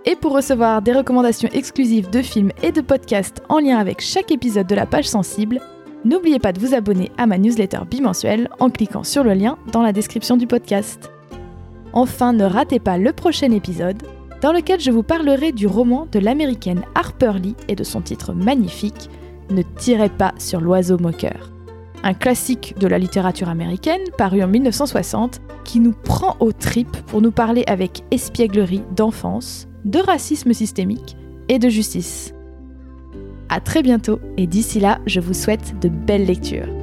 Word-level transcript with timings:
Et 0.06 0.16
pour 0.16 0.32
recevoir 0.32 0.80
des 0.82 0.92
recommandations 0.92 1.48
exclusives 1.52 2.10
de 2.10 2.22
films 2.22 2.52
et 2.62 2.72
de 2.72 2.80
podcasts 2.80 3.42
en 3.48 3.58
lien 3.58 3.78
avec 3.78 4.00
chaque 4.00 4.32
épisode 4.32 4.66
de 4.66 4.74
la 4.74 4.86
page 4.86 5.08
sensible, 5.08 5.60
n'oubliez 6.04 6.38
pas 6.38 6.52
de 6.52 6.60
vous 6.60 6.74
abonner 6.74 7.10
à 7.18 7.26
ma 7.26 7.36
newsletter 7.36 7.80
bimensuelle 7.90 8.48
en 8.60 8.70
cliquant 8.70 9.04
sur 9.04 9.24
le 9.24 9.34
lien 9.34 9.58
dans 9.72 9.82
la 9.82 9.92
description 9.92 10.36
du 10.36 10.46
podcast. 10.46 11.10
Enfin, 11.92 12.32
ne 12.32 12.44
ratez 12.44 12.78
pas 12.78 12.96
le 12.96 13.12
prochain 13.12 13.50
épisode 13.50 14.02
dans 14.40 14.52
lequel 14.52 14.80
je 14.80 14.90
vous 14.90 15.02
parlerai 15.02 15.52
du 15.52 15.66
roman 15.66 16.06
de 16.10 16.18
l'américaine 16.18 16.82
Harper 16.94 17.32
Lee 17.34 17.56
et 17.68 17.76
de 17.76 17.84
son 17.84 18.00
titre 18.00 18.32
magnifique 18.32 19.10
Ne 19.50 19.62
tirez 19.62 20.08
pas 20.08 20.32
sur 20.38 20.60
l'oiseau 20.60 20.98
moqueur. 20.98 21.50
Un 22.02 22.14
classique 22.14 22.74
de 22.78 22.86
la 22.86 22.98
littérature 22.98 23.48
américaine 23.48 24.00
paru 24.16 24.42
en 24.42 24.48
1960 24.48 25.40
qui 25.64 25.80
nous 25.80 25.92
prend 25.92 26.36
aux 26.40 26.52
tripes 26.52 26.96
pour 27.06 27.20
nous 27.20 27.30
parler 27.30 27.64
avec 27.66 28.02
espièglerie 28.10 28.82
d'enfance, 28.96 29.68
de 29.84 29.98
racisme 29.98 30.54
systémique 30.54 31.16
et 31.48 31.58
de 31.58 31.68
justice. 31.68 32.32
A 33.50 33.60
très 33.60 33.82
bientôt 33.82 34.18
et 34.38 34.46
d'ici 34.46 34.80
là, 34.80 35.00
je 35.06 35.20
vous 35.20 35.34
souhaite 35.34 35.78
de 35.80 35.88
belles 35.88 36.26
lectures. 36.26 36.79